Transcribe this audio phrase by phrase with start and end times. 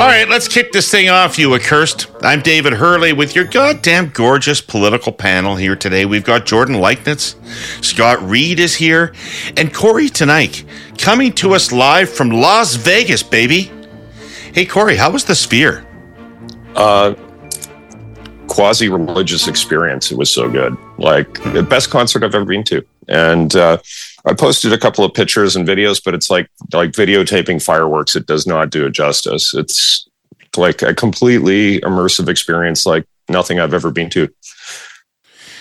[0.00, 2.06] All right, let's kick this thing off, you accursed.
[2.22, 6.06] I'm David Herle with your goddamn gorgeous political panel here today.
[6.06, 7.34] We've got Jordan Leichnitz,
[7.84, 9.12] Scott Reid is here,
[9.58, 10.66] and Kory Teneycke
[10.96, 13.70] coming to us live from Las Vegas, baby.
[14.54, 15.86] Hey, Kory, how was the Sphere?
[16.74, 17.12] Uh,
[18.46, 20.10] quasi religious experience.
[20.10, 20.74] It was so good.
[20.96, 22.82] Like the best concert I've ever been to.
[23.08, 23.76] And uh,
[24.26, 28.16] I posted a couple of pictures and videos, but it's like like videotaping fireworks.
[28.16, 29.54] It does not do it justice.
[29.54, 30.08] It's
[30.56, 34.28] like a completely immersive experience, like nothing I've ever been to.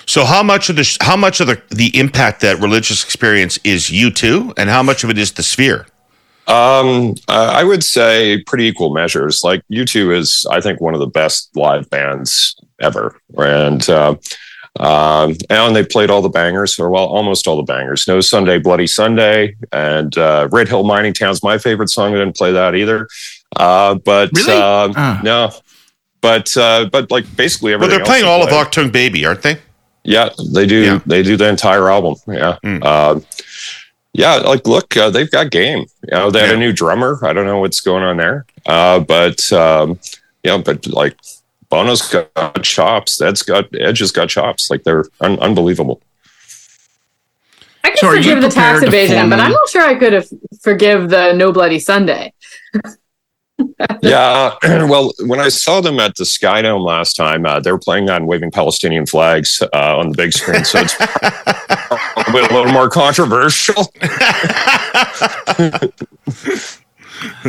[0.06, 3.86] So how much of the how much of the the impact that religious experience is
[3.90, 5.86] U2, and how much of it is the Sphere?
[6.48, 9.44] Um, I would say pretty equal measures.
[9.44, 14.16] Like U2 is, I think, one of the best live bands ever, and uh,
[14.80, 18.08] um, and they played all the bangers, or well, almost all the bangers.
[18.08, 22.14] No Sunday, Bloody Sunday, and uh, Red Hill Mining Town's my favorite song.
[22.14, 23.08] I didn't play that either.
[23.56, 24.54] Uh, but Really?
[24.54, 25.52] uh, no,
[26.22, 27.98] but uh, but like basically Well, everything.
[27.98, 28.84] they're playing else all they of play.
[28.84, 29.58] Achtung Baby, aren't they?
[30.04, 30.82] Yeah, they do.
[30.84, 31.00] Yeah.
[31.06, 32.16] They do the entire album.
[32.28, 32.58] Yeah.
[32.64, 32.84] Mm.
[32.86, 33.26] Um,
[34.14, 35.80] yeah, like look, uh, they've got game.
[36.04, 36.56] You know, they had Yeah.
[36.56, 37.20] a new drummer.
[37.24, 38.46] I don't know what's going on there.
[38.66, 40.00] Uh, but um,
[40.44, 41.18] you know, but like
[41.70, 43.18] Bono's got chops.
[43.18, 44.70] That's got Edge has got chops.
[44.70, 46.02] Like they're un- unbelievable.
[47.84, 50.28] I can So forgive the tax evasion, but I'm not sure I could have
[50.62, 52.34] forgive the No Bloody Sunday.
[54.02, 54.56] yeah.
[54.90, 58.10] Well, when I saw them at the Sky Dome last time, uh, they were playing
[58.10, 62.90] on waving Palestinian flags uh, on the big screen, so it's probably a little more
[62.90, 63.92] controversial.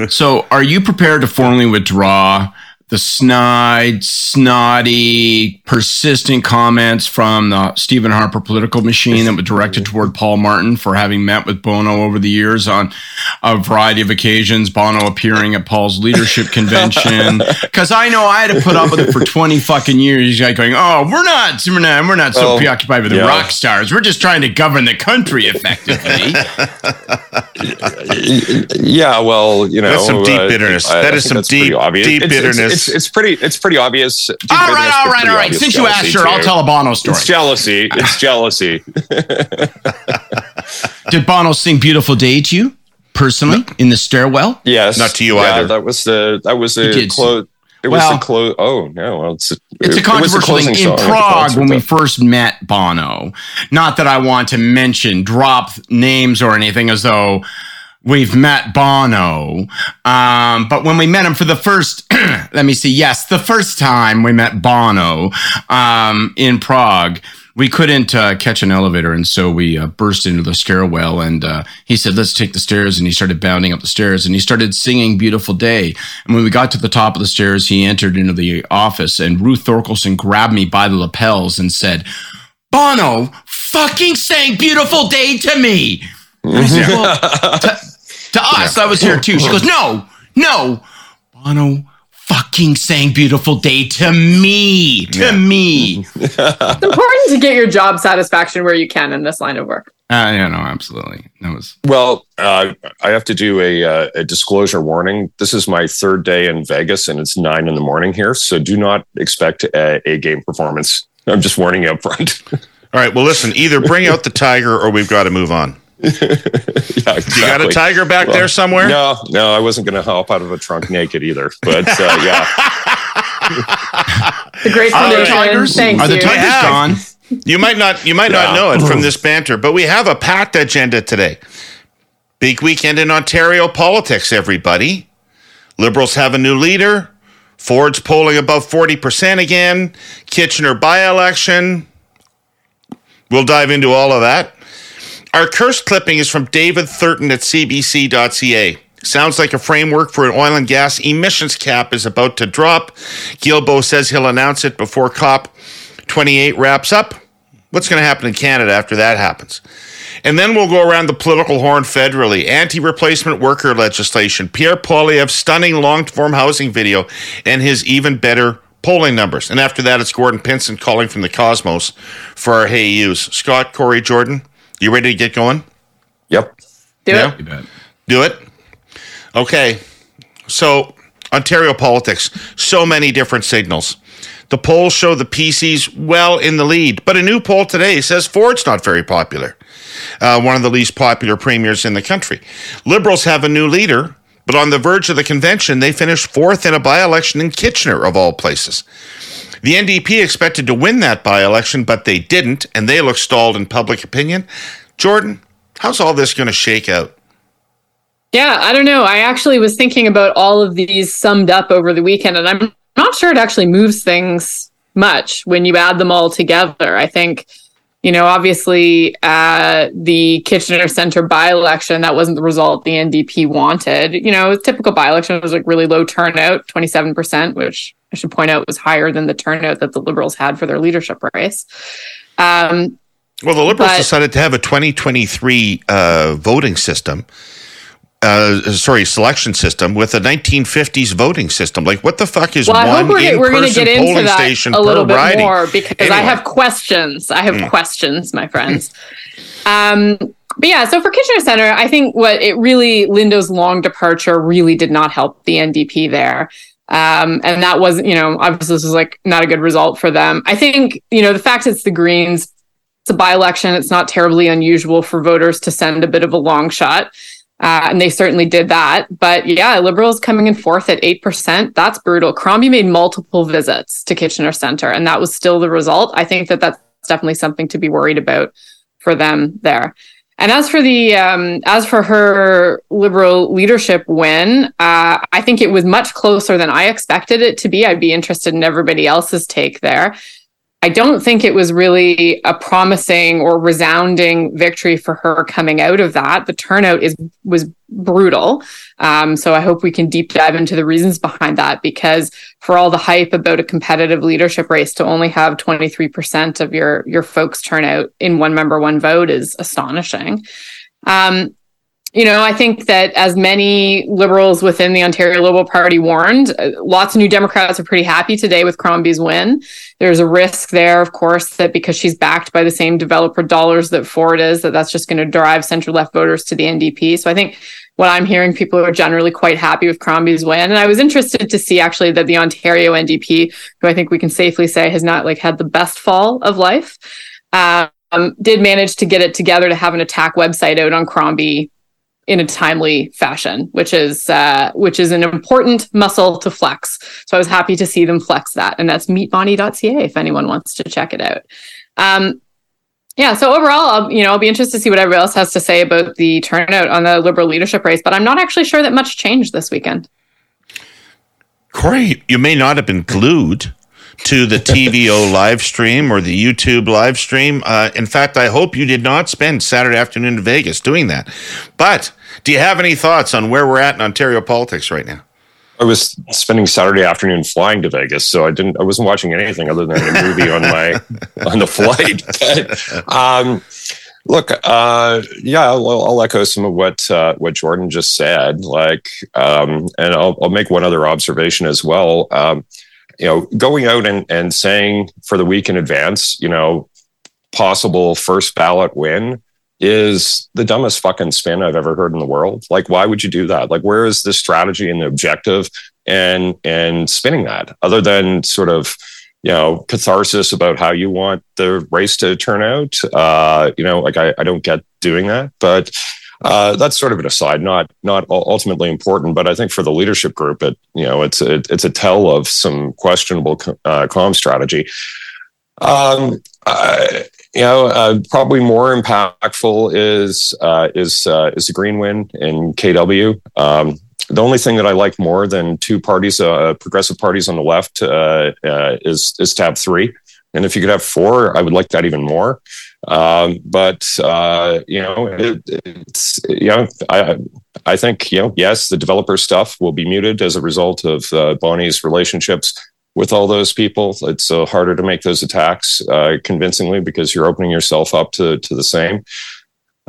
[0.08, 2.52] So, are you prepared to formally withdraw
[2.90, 10.12] the snide, snotty, persistent comments from the Stephen Harper political machine that were directed toward
[10.14, 12.92] Paul Martin for having met with Bono over the years on
[13.44, 14.70] a variety of occasions?
[14.70, 17.40] Bono appearing at Paul's leadership convention.
[17.60, 20.22] Because I know I had to put up with it for 20 fucking years.
[20.22, 23.20] He's like going, oh, we're not, we're not, we're not so Well, preoccupied with the
[23.20, 23.92] rock stars.
[23.92, 26.34] We're just trying to govern the country effectively.
[28.82, 30.88] Yeah, well, you know, That's some deep uh, bitterness.
[30.90, 32.06] I- That I is think some that's pretty deep, obvious.
[32.06, 32.79] deep It's- it's- bitterness.
[32.88, 33.34] It's, it's, pretty.
[33.44, 34.26] It's pretty obvious.
[34.26, 35.54] Deep all bitterness, right, all but right, pretty all right.
[35.54, 37.16] Since you asked, jealousy, sure, I'll tell a Bono story.
[37.16, 37.88] It's jealousy.
[37.92, 38.82] It's jealousy.
[41.10, 42.76] Did Bono sing "Beautiful Day" to you
[43.14, 44.60] personally in the stairwell?
[44.64, 45.66] Yes, Not to you yeah, either.
[45.68, 46.40] That was the.
[46.44, 47.46] That was He the close.
[47.82, 48.54] It was Well- the close.
[48.58, 49.18] Oh no!
[49.20, 51.68] Well, it's It's it- a it controversial closing thing in song of the Prague when
[51.68, 51.80] we though.
[51.82, 53.32] first met Bono.
[53.70, 57.42] Not that I want to mention, drop names or anything as though
[58.04, 59.66] we've met Bono.
[60.04, 62.10] Um, but when we met him for the first,
[62.52, 65.30] let me see, yes, the first time we met Bono
[65.68, 67.20] um, in Prague,
[67.56, 69.12] we couldn't uh, catch an elevator.
[69.12, 72.58] And so we uh, burst into the stairwell and uh, he said, let's take the
[72.58, 72.98] stairs.
[72.98, 75.94] And he started bounding up the stairs and he started singing Beautiful Day.
[76.24, 79.20] And when we got to the top of the stairs, he entered into the office
[79.20, 82.06] and Ruth Thorkelson grabbed me by the lapels and said,
[82.70, 86.02] Bono fucking sang Beautiful Day to me.
[86.44, 87.89] Said, well, to,
[88.32, 89.38] to us, I was here too.
[89.38, 90.82] She goes, no, no,
[91.32, 96.06] Bono fucking sang Beautiful Day to me, to me.
[96.14, 99.92] It's important to get your job satisfaction where you can in this line of work.
[100.10, 101.24] Uh, yeah, no, absolutely.
[101.40, 105.32] That was Well, uh, I have to do a, uh, a disclosure warning.
[105.38, 108.34] This is my third day in Vegas, and it's nine in the morning here.
[108.34, 111.06] So do not expect a, a game performance.
[111.26, 112.42] I'm just warning you up front.
[112.52, 113.14] All right.
[113.14, 113.52] Well, listen.
[113.56, 115.79] Either bring out the tiger, or we've got to move on.
[116.02, 118.88] yeah, You got a tiger back Well, there somewhere?
[118.88, 121.50] No, no, I wasn't going to hop out of a trunk naked either.
[121.62, 122.46] But uh, yeah,
[124.62, 125.24] The great Are the.
[125.26, 125.74] Tigers?
[125.76, 126.18] Thank Are the.
[126.18, 126.62] Tigers have.
[126.70, 126.96] gone?
[127.44, 128.04] You might not.
[128.06, 131.38] You might not know it from this banter, but we have a packed agenda today.
[132.38, 134.32] Big weekend in Ontario politics.
[134.32, 135.08] Everybody,
[135.78, 137.10] Liberals have a new leader.
[137.58, 139.94] Ford's polling above forty percent again.
[140.26, 141.86] Kitchener by-election.
[143.30, 144.54] We'll dive into all of that.
[145.32, 148.78] Our cursed clipping is from David Thurton at CBC.ca.
[149.02, 152.96] Sounds like a framework for an oil and gas emissions cap is about to drop.
[153.36, 155.54] Guilbeault says he'll announce it before COP
[156.08, 157.14] 28 wraps up.
[157.70, 159.60] What's going to happen in Canada after that happens?
[160.24, 162.48] And then we'll go around the political horn federally.
[162.48, 167.06] Anti replacement worker legislation, Pierre Poilievre's stunning long form housing video,
[167.46, 169.50] and his even better polling numbers.
[169.50, 171.90] And after that, it's Gordon Pinsent calling from the cosmos
[172.34, 173.20] for our Hey Yous.
[173.26, 174.42] Scott, Kory, Jordan,
[174.80, 175.64] you ready to get going?
[176.28, 176.54] yep.
[177.04, 177.34] Do Yeah.
[177.38, 177.64] it.
[178.08, 178.38] Do it.
[179.34, 179.78] Okay.
[180.46, 180.94] So,
[181.32, 183.96] Ontario politics, so many different signals.
[184.50, 188.26] The polls show the PCs well in the lead, but a new poll today says
[188.26, 189.56] Ford's not very popular.
[190.20, 192.40] Uh, one of the least popular premiers in the country.
[192.84, 194.14] Liberals have a new leader,
[194.46, 197.50] But on the verge of the convention, they finished fourth in a by election in
[197.52, 198.82] Kitchener, of all places.
[199.62, 203.56] The NDP expected to win that by election, but they didn't, and they look stalled
[203.56, 204.46] in public opinion.
[204.96, 205.40] Jordan,
[205.78, 207.16] how's all this going to shake out?
[208.32, 209.02] Yeah, I don't know.
[209.02, 212.72] I actually was thinking about all of these summed up over the weekend, and I'm
[212.96, 216.96] not sure it actually moves things much when you add them all together.
[216.96, 217.46] I think,
[218.02, 223.46] you know, obviously uh, the Kitchener Center by election, that wasn't the result the NDP
[223.46, 224.14] wanted.
[224.14, 228.50] You know, typical by election was like really low turnout, 27%, which I should point
[228.50, 231.66] out was higher than the turnout that the Liberals had for their leadership race.
[232.38, 232.98] Um,
[233.42, 237.26] well, the Liberals but, decided to have a 2023 uh, voting system
[238.22, 241.84] uh, sorry, selection system with a 1950s voting system.
[241.84, 244.74] Like, what the fuck is well, one we're, we're going to get into that station
[244.74, 245.40] a little bit riding?
[245.40, 246.16] more because anyway.
[246.16, 247.30] I have questions.
[247.30, 247.70] I have mm.
[247.70, 248.92] questions, my friends.
[249.64, 250.18] um,
[250.56, 254.74] but yeah, so for Kitchener Center, I think what it really Lindo's long departure really
[254.74, 256.50] did not help the NDP there.
[256.88, 260.10] Um, and that wasn't, you know, obviously this was like not a good result for
[260.10, 260.42] them.
[260.44, 262.52] I think, you know, the fact it's the Greens,
[263.02, 266.32] it's a by election, it's not terribly unusual for voters to send a bit of
[266.32, 267.12] a long shot.
[267.60, 269.06] Uh, and they certainly did that.
[269.18, 271.74] But yeah, Liberals coming in fourth at 8%.
[271.74, 272.32] That's brutal.
[272.32, 276.10] Crombie made multiple visits to Kitchener Center, and that was still the result.
[276.14, 278.54] I think that that's definitely something to be worried about
[278.98, 279.94] for them there.
[280.38, 285.70] And as for the um, as for her liberal leadership win, uh, I think it
[285.70, 287.84] was much closer than I expected it to be.
[287.84, 290.16] I'd be interested in everybody else's take there.
[290.82, 296.00] I don't think it was really a promising or resounding victory for her coming out
[296.00, 296.46] of that.
[296.46, 298.62] The turnout is was brutal.
[298.98, 302.30] Um, so I hope we can deep dive into the reasons behind that because
[302.60, 307.04] for all the hype about a competitive leadership race to only have 23% of your
[307.06, 310.46] your folks turn out in one member one vote is astonishing.
[311.06, 311.54] Um,
[312.12, 316.70] you know, I think that as many liberals within the Ontario Liberal Party warned, uh,
[316.82, 319.62] lots of new Democrats are pretty happy today with Crombie's win.
[320.00, 323.90] There's a risk there, of course, that because she's backed by the same developer dollars
[323.90, 327.16] that Ford is, that that's just going to drive center left voters to the NDP.
[327.16, 327.58] So I think
[327.94, 330.58] what I'm hearing, people are generally quite happy with Crombie's win.
[330.70, 334.18] And I was interested to see actually that the Ontario NDP, who I think we
[334.18, 336.98] can safely say has not like had the best fall of life,
[337.52, 341.70] um, did manage to get it together to have an attack website out on Crombie
[342.26, 346.98] in a timely fashion, which is uh, which is an important muscle to flex.
[347.26, 350.74] So I was happy to see them flex that, and that's meetbonnie.ca if anyone wants
[350.74, 351.42] to check it out.
[351.96, 352.40] Um,
[353.16, 355.52] yeah, so overall, I'll, you know, I'll be interested to see what everybody else has
[355.52, 358.82] to say about the turnout on the Liberal leadership race, but I'm not actually sure
[358.82, 360.08] that much changed this weekend.
[361.72, 363.74] Great, you may not have been glued
[364.18, 367.62] to the TVO live stream or the YouTube live stream.
[367.64, 371.32] Uh, in fact, I hope you did not spend Saturday afternoon in Vegas doing that.
[371.76, 372.12] But
[372.44, 375.22] do you have any thoughts on where we're at in Ontario politics right now?
[375.80, 378.78] I was spending Saturday afternoon flying to Vegas, so I didn't.
[378.78, 380.92] I wasn't watching anything other than a movie on my
[381.46, 382.22] on the flight.
[382.38, 383.62] But, um,
[384.26, 388.62] look, uh, yeah, I'll, I'll, echo some of what uh, what Jordan just said.
[388.62, 392.28] Like, um, and I'll, I'll, make one other observation as well.
[392.30, 392.66] Um,
[393.20, 396.88] you know, going out and, and saying for the week in advance, you know,
[397.52, 399.42] possible first ballot win
[399.78, 402.64] is the dumbest fucking spin I've ever heard in the world.
[402.70, 403.70] Like, why would you do that?
[403.70, 405.68] Like, where is the strategy and the objective
[406.06, 408.96] and and spinning that other than sort of
[409.42, 412.96] you know catharsis about how you want the race to turn out?
[413.12, 415.90] Uh, you know, like I, I don't get doing that, but
[416.42, 419.92] uh, that's sort of an aside, not not ultimately important, but I think for the
[419.92, 424.34] leadership group, it you know it's a, it's a tell of some questionable uh, comm
[424.34, 424.88] strategy.
[425.80, 431.98] Um, I, you know, uh, probably more impactful is uh, is uh, is the Green
[431.98, 433.40] win in KW.
[433.56, 437.56] Um, the only thing that I like more than two parties, uh, progressive parties on
[437.56, 440.14] the left, uh, uh, is is tab three.
[440.54, 442.60] And if you could have four, I would like that even more.
[443.08, 447.38] Um, but uh, you know, it, it's you know, I
[447.86, 451.24] I think you know, yes, the developer stuff will be muted as a result of
[451.32, 452.74] uh, Bonnie's relationships
[453.14, 454.16] with all those people.
[454.22, 458.58] It's uh, harder to make those attacks uh, convincingly because you're opening yourself up to
[458.58, 459.24] to the same.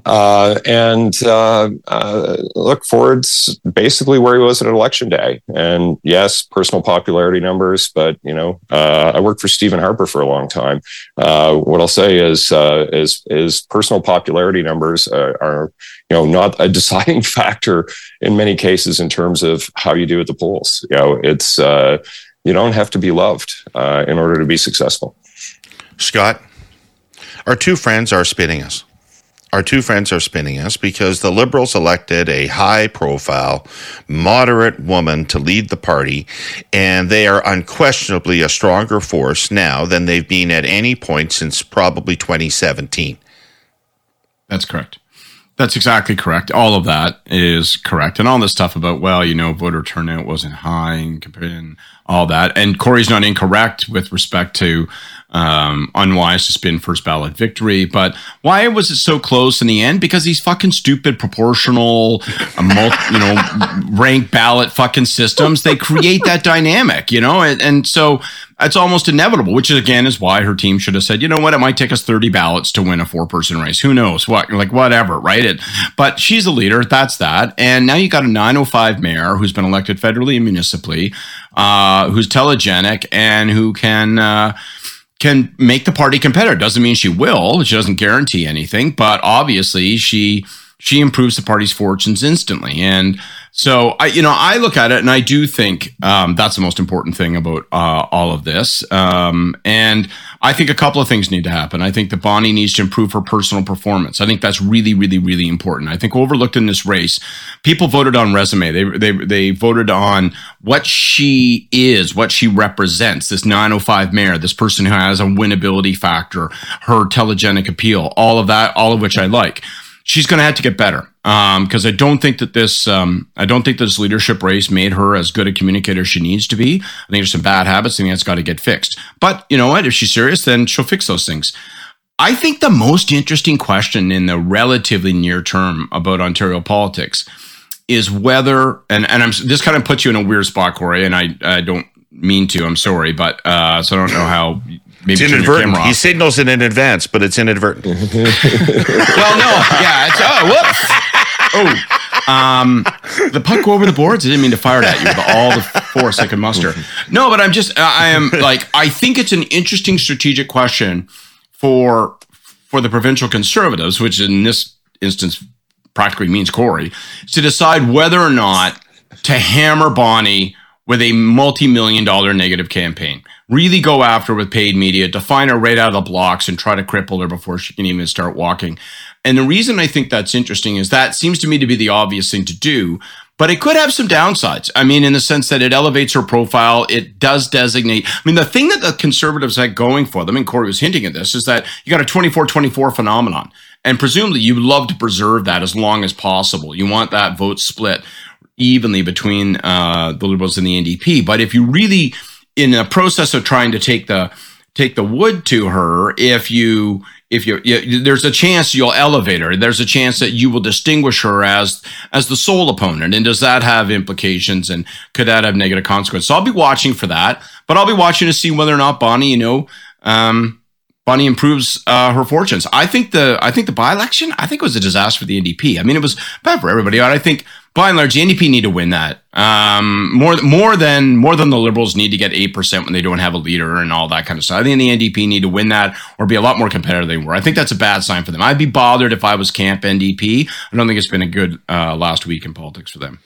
[0.06, 5.42] Uh, and uh, uh, look, Ford's basically where he was at election day.
[5.54, 10.22] And yes, personal popularity numbers, but you know, uh, I worked for Stephen Harper for
[10.22, 10.82] a long time.
[11.18, 15.72] Uh, what I'll say is, uh, is, is personal popularity numbers are,
[16.10, 17.88] you know, not a deciding factor
[18.22, 20.86] in many cases in terms of how you do at the polls.
[20.90, 21.58] You know, it's
[22.44, 25.16] you don't have to be loved in order to be successful.
[25.98, 26.42] Scott,
[27.46, 28.84] our two friends are spitting us
[29.54, 33.68] our two friends are spinning us because the Liberals elected a high profile,
[34.08, 36.26] moderate woman to lead the party,
[36.72, 41.62] and they are unquestionably a stronger force now than they've been at any point since
[41.62, 43.18] probably 2017.
[44.48, 45.00] That's correct.
[45.58, 46.50] That's exactly correct.
[46.52, 48.20] All of that is correct.
[48.20, 51.78] And all this stuff about, well, you know, voter turnout wasn't high and
[52.08, 52.58] all that.
[52.58, 54.88] And Kory's not incorrect with respect to
[55.32, 57.86] um, unwise to spin first ballot victory.
[57.86, 60.02] But why was it so close in the end?
[60.02, 62.22] Because these fucking stupid proportional,
[62.58, 63.42] uh, multi, you know,
[63.92, 68.20] rank ballot fucking systems they create that dynamic, you know, and, and so
[68.60, 69.54] it's almost inevitable.
[69.54, 71.92] Which again is why her team should have said, you know what, it might take
[71.92, 73.80] us thirty ballots to win a four person race.
[73.80, 74.52] Who knows what?
[74.52, 75.44] Like whatever, right?
[75.44, 75.62] It,
[75.98, 76.84] but she's a leader.
[76.84, 77.54] That's that.
[77.58, 81.14] And now you got a nine oh five mayor who's been elected federally and municipally,
[81.56, 84.20] uh, who's telegenic and who can.
[84.20, 84.58] Uh,
[85.22, 86.60] can make the party competitive.
[86.60, 87.64] Doesn't mean she will.
[87.64, 90.46] She doesn't guarantee anything, but obviously she
[90.82, 92.82] she improves the party's fortunes instantly.
[92.82, 93.20] And
[93.52, 96.62] so I, you know, I look at it and I do think um, that's the
[96.62, 98.84] most important thing about uh, all of this.
[98.92, 100.10] Um, and
[100.42, 101.84] I think a couple of things need to happen.
[101.84, 104.22] I think that Bonnie needs to improve her personal performance.
[104.22, 105.92] I think that's really, really, really important.
[105.92, 107.20] I think overlooked in this race,
[107.62, 108.72] people voted on resume.
[108.72, 113.30] They they they voted on what she is, what she represents.
[113.30, 116.48] This 905 mayor, this person who has a winnability factor,
[116.82, 119.62] her telegenic appeal, all of that, all of which I like
[120.04, 123.30] she's going to have to get better because um, I don't think that this um,
[123.38, 126.48] I don't think this leadership race made her as good a communicator as she needs
[126.48, 126.76] to be.
[126.76, 127.96] I think there's some bad habits.
[127.96, 129.00] I think that's got to get fixed.
[129.20, 129.86] But you know what?
[129.86, 131.54] If she's serious, then she'll fix those things.
[132.20, 137.28] I think the most interesting question in the relatively near term about Ontario politics
[137.88, 141.06] is whether and and I'm this kind of puts you in a weird spot, Kory,
[141.06, 142.66] and I I don't mean to.
[142.66, 144.62] I'm sorry, but uh, so I don't know how
[145.06, 145.78] maybe it's inadvertent.
[145.80, 147.86] He signals it in advance, but it's inadvertent.
[147.86, 150.92] well, no, yeah, it's oh, whoops.
[151.54, 152.84] Oh, um,
[153.32, 154.26] the puck go over the boards.
[154.26, 156.74] I didn't mean to fire it at you with all the force I could muster.
[157.10, 161.08] No, but I'm just, I am like, I think it's an interesting strategic question
[161.52, 162.18] for
[162.68, 165.44] for the provincial conservatives, which in this instance
[165.94, 166.92] practically means Kory,
[167.34, 168.80] to decide whether or not
[169.24, 170.56] to hammer Bonnie
[170.88, 175.78] with a multi-million dollar negative campaign really go after with paid media, define her right
[175.78, 178.80] out of the blocks and try to cripple her before she can even start walking.
[179.26, 181.90] And the reason I think that's interesting is that seems to me to be the
[181.90, 182.98] obvious thing to do,
[183.38, 184.70] but it could have some downsides.
[184.76, 188.08] I mean, in the sense that it elevates her profile, it does designate.
[188.08, 191.06] I mean, the thing that the conservatives had going for them, and Kory was hinting
[191.06, 193.52] at this, is that you got a 24 24 phenomenon.
[193.84, 196.76] And presumably you love to preserve that as long as possible.
[196.76, 198.02] You want that vote split
[198.58, 201.26] evenly between uh, the Liberals and the NDP.
[201.26, 202.14] But if you really
[202.56, 204.32] in a process of trying to take the
[204.74, 209.42] take the wood to her if you if you, you, there's a chance you'll elevate
[209.42, 211.82] her there's a chance that you will distinguish her as
[212.14, 216.28] as the sole opponent and does that have implications and could that have negative consequences
[216.28, 219.00] so i'll be watching for that but i'll be watching to see whether or not
[219.00, 219.68] bonnie you know
[220.04, 220.62] um,
[221.06, 222.68] Bonnie improves uh, her fortunes.
[222.72, 225.26] I think the I think the by election I think it was a disaster for
[225.26, 225.80] the NDP.
[225.80, 227.02] I mean, it was bad for everybody.
[227.02, 229.20] I think by and large, the NDP need to win that.
[229.34, 233.02] Um, more more than more than the Liberals need to get eight percent when they
[233.02, 234.60] don't have a leader and all that kind of stuff.
[234.60, 237.20] I think the NDP need to win that or be a lot more competitive than
[237.22, 237.34] they were.
[237.34, 238.42] I think that's a bad sign for them.
[238.42, 240.50] I'd be bothered if I was camp NDP.
[240.72, 243.20] I don't think it's been a good uh, last week in politics for them.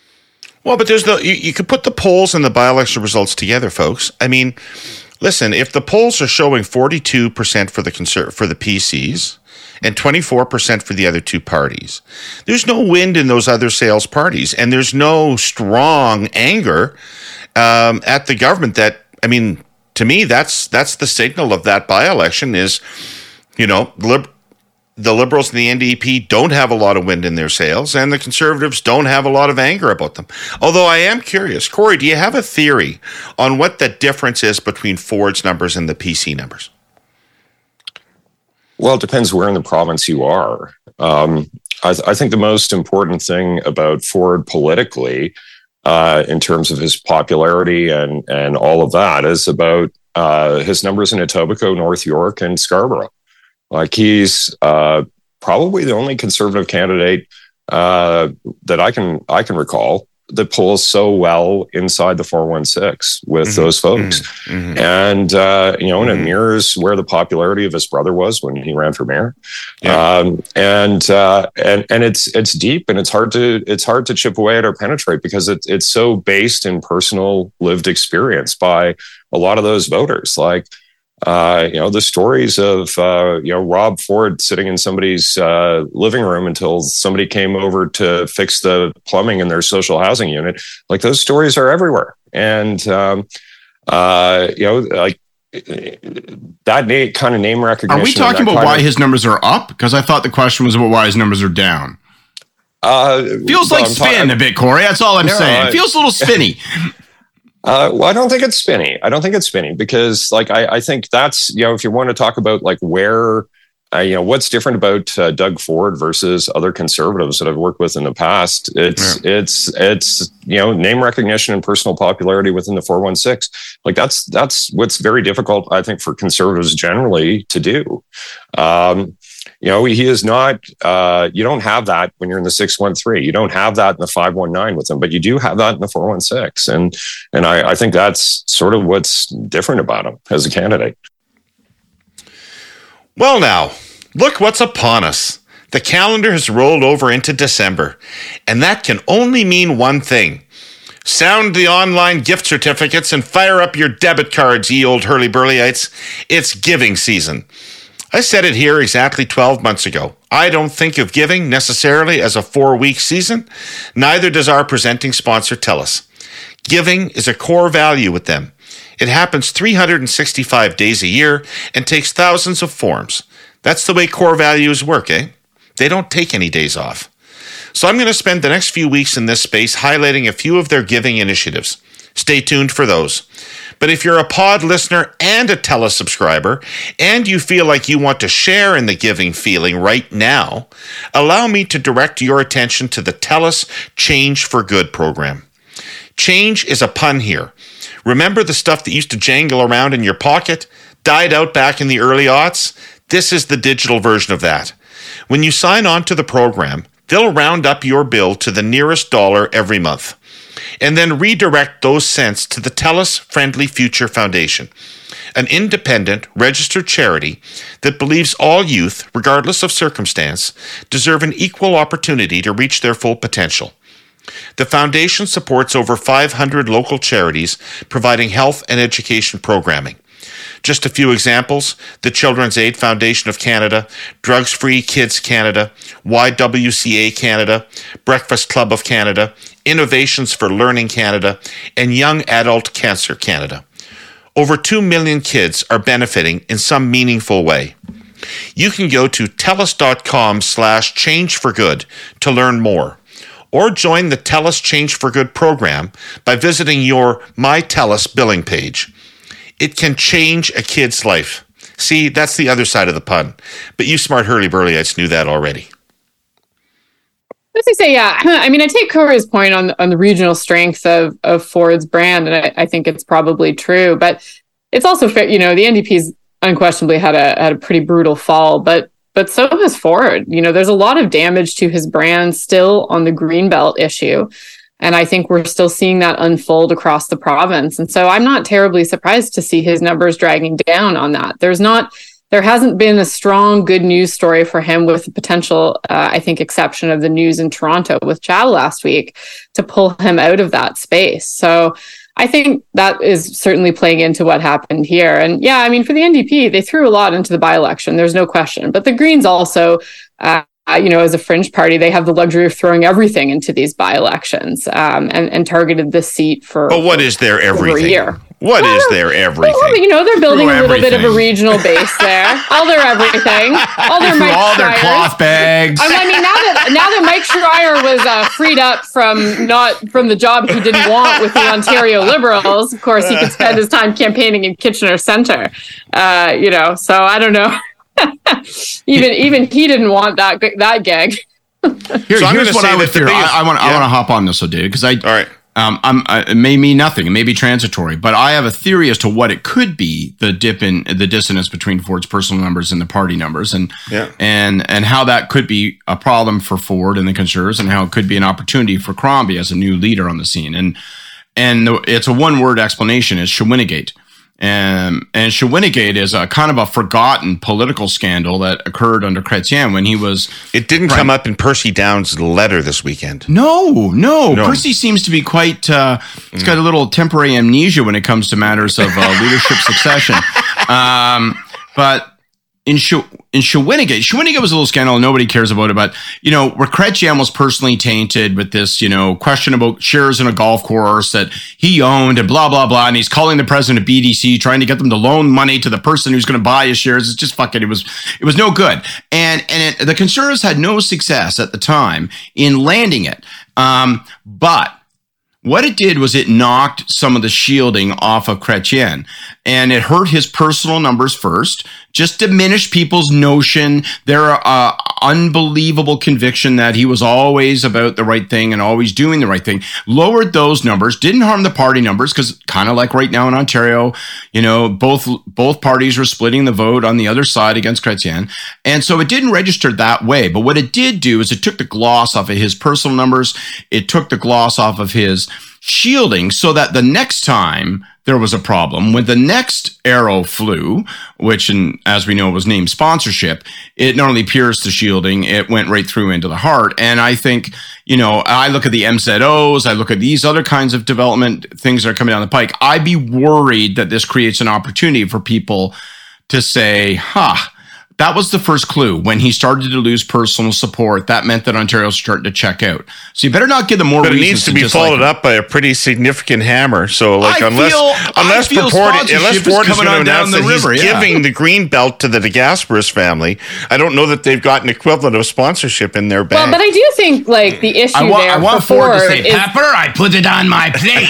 [0.63, 3.71] Well, but there's the you, you could put the polls and the by-election results together,
[3.71, 4.11] folks.
[4.21, 4.53] I mean,
[5.21, 9.37] listen, if the polls are showing 42% for the conser- for the PCs,
[9.83, 12.01] and 24% for the other two parties.
[12.45, 16.95] There's no wind in those other sales parties, and there's no strong anger
[17.55, 19.63] um, at the government that, I mean,
[19.95, 22.81] to me, that's that's the signal of that by election is,
[23.57, 24.29] you know, lib-
[24.97, 28.13] the liberals and the NDP don't have a lot of wind in their sails, and
[28.13, 30.27] the conservatives don't have a lot of anger about them.
[30.61, 32.99] Although I am curious, Kory, do you have a theory
[33.37, 36.69] on what the difference is between Ford's numbers and the PC numbers?
[38.77, 40.73] Well, it depends where in the province you are.
[40.99, 41.49] Um,
[41.83, 45.33] I, th- I, think the most important thing about Ford politically,
[45.83, 50.83] uh, in terms of his popularity and and all of that, is about uh, his
[50.83, 53.09] numbers in Etobicoke, North York, and Scarborough.
[53.69, 55.03] Like he's uh,
[55.41, 57.27] probably the only conservative candidate
[57.69, 58.29] uh,
[58.63, 63.61] that I can I can recall that pulls so well inside the 416 with mm-hmm.
[63.61, 64.21] those folks.
[64.21, 64.53] Mm-hmm.
[64.53, 64.79] mm-hmm.
[64.79, 66.25] And, uh, you know, and it mm-hmm.
[66.25, 69.35] mirrors where the popularity of his brother was when he ran for mayor.
[69.83, 70.17] Yeah.
[70.17, 74.15] Um, and, uh, and, and it's, it's deep and it's hard to, it's hard to
[74.15, 78.95] chip away at or penetrate because it, it's so based in personal lived experience by
[79.31, 80.37] a lot of those voters.
[80.37, 80.65] Like,
[81.25, 85.85] uh, you know, the stories of, uh, you know, Rob Ford sitting in somebody's uh,
[85.91, 90.61] living room until somebody came over to fix the plumbing in their social housing unit.
[90.87, 92.15] Like those stories are everywhere.
[92.31, 93.27] And, um,
[93.87, 95.19] uh, you know, like
[95.51, 98.01] that name, kind of name recognition.
[98.01, 99.69] Are we talking about why of, his numbers are up?
[99.69, 101.97] Because I thought the question was about why his numbers are down.
[102.83, 104.81] Uh, Feels like spin a bit, Kory.
[104.81, 105.71] That's all I'm no, saying.
[105.71, 106.57] Feels a little spinny.
[107.65, 108.99] Uh, well, I don't think it's spinny.
[109.01, 111.89] I don't think it's spinny because, like, I, I think that's you know, if you
[111.89, 113.47] want to talk about like where,
[113.93, 117.79] uh, you know, what's different about uh, Doug Ford versus other conservatives that I've worked
[117.79, 119.31] with in the past, it's yeah.
[119.31, 123.49] it's it's you know, name recognition and personal popularity within the four one six.
[123.83, 128.03] Like that's that's what's very difficult, I think, for conservatives generally to do.
[128.59, 129.17] Um,
[129.65, 133.23] you know, he is not, uh, you don't have that when you're in the 613.
[133.23, 135.81] You don't have that in the 519 with him, but you do have that in
[135.81, 136.75] the 416.
[136.75, 136.95] And,
[137.33, 140.95] and I, I think that's sort of what's different about him as a candidate.
[143.17, 143.71] Well, now,
[144.13, 145.39] look what's upon us.
[145.71, 147.97] The calendar has rolled over into December,
[148.45, 150.43] and that can only mean one thing.
[151.05, 155.89] Sound the online gift certificates and fire up your debit cards, ye old hurly burlyites.
[156.29, 157.45] It's giving season.
[158.15, 160.15] I said it here exactly 12 months ago.
[160.31, 163.45] I don't think of giving necessarily as a four week season.
[163.93, 166.07] Neither does our presenting sponsor TELUS.
[166.63, 168.53] Giving is a core value with them.
[169.01, 171.43] It happens 365 days a year
[171.73, 173.23] and takes thousands of forms.
[173.63, 175.27] That's the way core values work, eh?
[175.75, 177.11] They don't take any days off.
[177.73, 180.57] So I'm going to spend the next few weeks in this space highlighting a few
[180.57, 181.81] of their giving initiatives.
[182.15, 183.27] Stay tuned for those.
[183.79, 186.61] But if you're a pod listener and a TELUS subscriber,
[186.99, 190.67] and you feel like you want to share in the giving feeling right now,
[191.13, 195.43] allow me to direct your attention to the TELUS Change for Good program.
[196.17, 197.51] Change is a pun here.
[198.05, 200.67] Remember the stuff that used to jangle around in your pocket,
[201.03, 202.73] died out back in the early aughts?
[203.09, 204.73] This is the digital version of that.
[205.27, 209.11] When you sign on to the program, they'll round up your bill to the nearest
[209.11, 210.15] dollar every month
[210.81, 214.69] and then redirect those cents to the TELUS Friendly Future Foundation,
[215.35, 217.41] an independent, registered charity
[217.81, 220.53] that believes all youth, regardless of circumstance,
[220.89, 223.73] deserve an equal opportunity to reach their full potential.
[224.55, 227.57] The foundation supports over 500 local charities
[227.89, 229.97] providing health and education programming.
[230.65, 233.87] Just a few examples the Children's Aid Foundation of Canada,
[234.23, 235.71] Drugs Free Kids Canada,
[236.03, 237.67] YWCA Canada,
[238.03, 241.39] Breakfast Club of Canada, Innovations for Learning Canada,
[241.77, 243.63] and Young Adult Cancer Canada.
[244.35, 247.75] Over 2 million kids are benefiting in some meaningful way.
[248.55, 251.85] You can go to telus.com slash change for good
[252.21, 252.97] to learn more
[253.51, 255.91] or join the TELUS Change for Good program
[256.25, 258.91] by visiting your My TELUS billing page.
[259.59, 261.45] It can change a kid's life.
[261.77, 263.35] See, that's the other side of the pun.
[263.77, 265.67] But you smart hurly burlyites knew that already.
[267.57, 268.19] As I say, yeah.
[268.23, 272.27] I mean, I take Kory's point on on the regional strength of of Ford's brand,
[272.27, 273.95] and I, I think it's probably true.
[273.95, 274.21] But
[274.73, 278.59] it's also fair, you know, the NDP's unquestionably had a had a pretty brutal fall,
[278.59, 280.25] but but so has Ford.
[280.27, 284.29] You know, there's a lot of damage to his brand still on the greenbelt issue.
[284.79, 287.79] And I think we're still seeing that unfold across the province.
[287.79, 291.39] And so I'm not terribly surprised to see his numbers dragging down on that.
[291.39, 291.93] There's not,
[292.29, 296.19] there hasn't been a strong good news story for him with the potential, uh, I
[296.19, 299.17] think, exception of the news in Toronto with Chow last week
[299.53, 301.25] to pull him out of that space.
[301.27, 301.75] So
[302.17, 305.15] I think that is certainly playing into what happened here.
[305.15, 307.95] And yeah, I mean, for the NDP, they threw a lot into the by election.
[307.95, 308.71] There's no question.
[308.71, 309.79] But the Greens also,
[310.19, 310.43] uh,
[310.77, 313.73] you know, as a fringe party, they have the luxury of throwing everything into these
[313.73, 316.69] by-elections um, and, and targeted this seat for.
[316.69, 317.89] But what is there everything?
[317.89, 318.19] year.
[318.39, 319.55] What well, is there everything?
[319.55, 322.43] Well, you know, they're building a little bit of a regional base there.
[322.51, 323.55] all their everything,
[323.89, 325.79] all their Mike all their cloth bags.
[325.81, 330.09] I mean, now that now that Mike Schreiner was uh, freed up from not from
[330.09, 333.69] the job he didn't want with the Ontario Liberals, of course, he could spend his
[333.69, 335.49] time campaigning in Kitchener Centre.
[335.93, 337.57] Uh, you know, so I don't know.
[338.87, 341.11] even even he didn't want that that gag.
[342.07, 343.07] Here, so here's what I would fear.
[343.07, 343.69] I, I, want yeah.
[343.69, 345.27] I want to hop on this, so dude, because I all right.
[345.57, 347.07] Um, I'm, I, it may mean nothing.
[347.07, 350.13] It may be transitory, but I have a theory as to what it could be
[350.19, 354.11] the dip in the dissonance between Ford's personal numbers and the party numbers, and yeah.
[354.19, 357.85] and and how that could be a problem for Ford and the Conservatives, and how
[357.85, 360.53] it could be an opportunity for Crombie as a new leader on the scene.
[360.53, 360.77] And
[361.37, 363.93] and the, it's a one word explanation: is Shawinigan.
[364.37, 369.71] And, and Shawinigan is a kind of a forgotten political scandal that occurred under Chrétien
[369.71, 370.29] when he was.
[370.53, 373.29] It didn't come up in Percy Downe's letter this weekend.
[373.29, 374.33] No, no.
[374.33, 374.45] no.
[374.45, 375.69] Percy seems to be quite.
[375.69, 375.99] Uh,
[376.31, 380.15] he's got a little temporary amnesia when it comes to matters of uh, leadership succession.
[380.67, 381.37] um,
[381.77, 382.14] but
[382.65, 382.93] in Sh-
[383.31, 384.97] in Shawinigan, Shawinigan was a little scandal.
[384.97, 389.15] Nobody cares about it, but you know, Chrétien was personally tainted with this, you know,
[389.15, 392.95] question about shares in a golf course that he owned and blah blah blah, and
[392.95, 395.77] he's calling the president of BDC trying to get them to loan money to the
[395.77, 397.07] person who's going to buy his shares.
[397.07, 397.61] It's just fucking.
[397.61, 397.85] It was
[398.19, 402.09] it was no good, and and it, the conservatives had no success at the time
[402.33, 403.23] in landing it.
[403.57, 404.71] Um, but
[405.45, 409.05] what it did was it knocked some of the shielding off of Chrétien
[409.45, 416.57] and it hurt his personal numbers first, just diminished people's notion, their uh, unbelievable conviction
[416.57, 420.33] that he was always about the right thing and always doing the right thing, lowered
[420.33, 423.93] those numbers, didn't harm the party numbers because kind of like right now in Ontario,
[424.33, 428.29] you know, both both parties were splitting the vote on the other side against Chrétien.
[428.65, 430.27] And so it didn't register that way.
[430.27, 433.33] But what it did do is it took the gloss off of his personal numbers,
[433.71, 435.29] it took the gloss off of his
[435.61, 440.83] shielding so that the next time there was a problem when the next arrow flew,
[441.17, 443.43] which, in, as we know, was named sponsorship.
[443.75, 446.73] It not only pierced the shielding, it went right through into the heart.
[446.79, 447.53] And I think,
[447.85, 451.47] you know, I look at the MZOs, I look at these other kinds of development
[451.59, 452.53] things that are coming down the pike.
[452.61, 455.73] I'd be worried that this creates an opportunity for people
[456.29, 457.37] to say, huh,
[457.97, 458.97] that was the first clue.
[458.97, 462.83] When he started to lose personal support, that meant that Ontario's starting to check out.
[463.13, 464.03] So you better not give them more.
[464.03, 466.89] But it needs to, to be followed like up by a pretty significant hammer.
[466.89, 470.73] So, like, I unless feel, unless purported, unless Ford is going to announce that river,
[470.73, 470.99] he's yeah.
[470.99, 474.69] giving the green belt to the DeGasperis family, I don't know that they've got an
[474.69, 476.37] equivalent of sponsorship in their bag.
[476.37, 478.31] Well, but I do think like the issue I want, there.
[478.31, 481.07] I want Ford, Ford to say, is, "Pepper, I put it on my plate."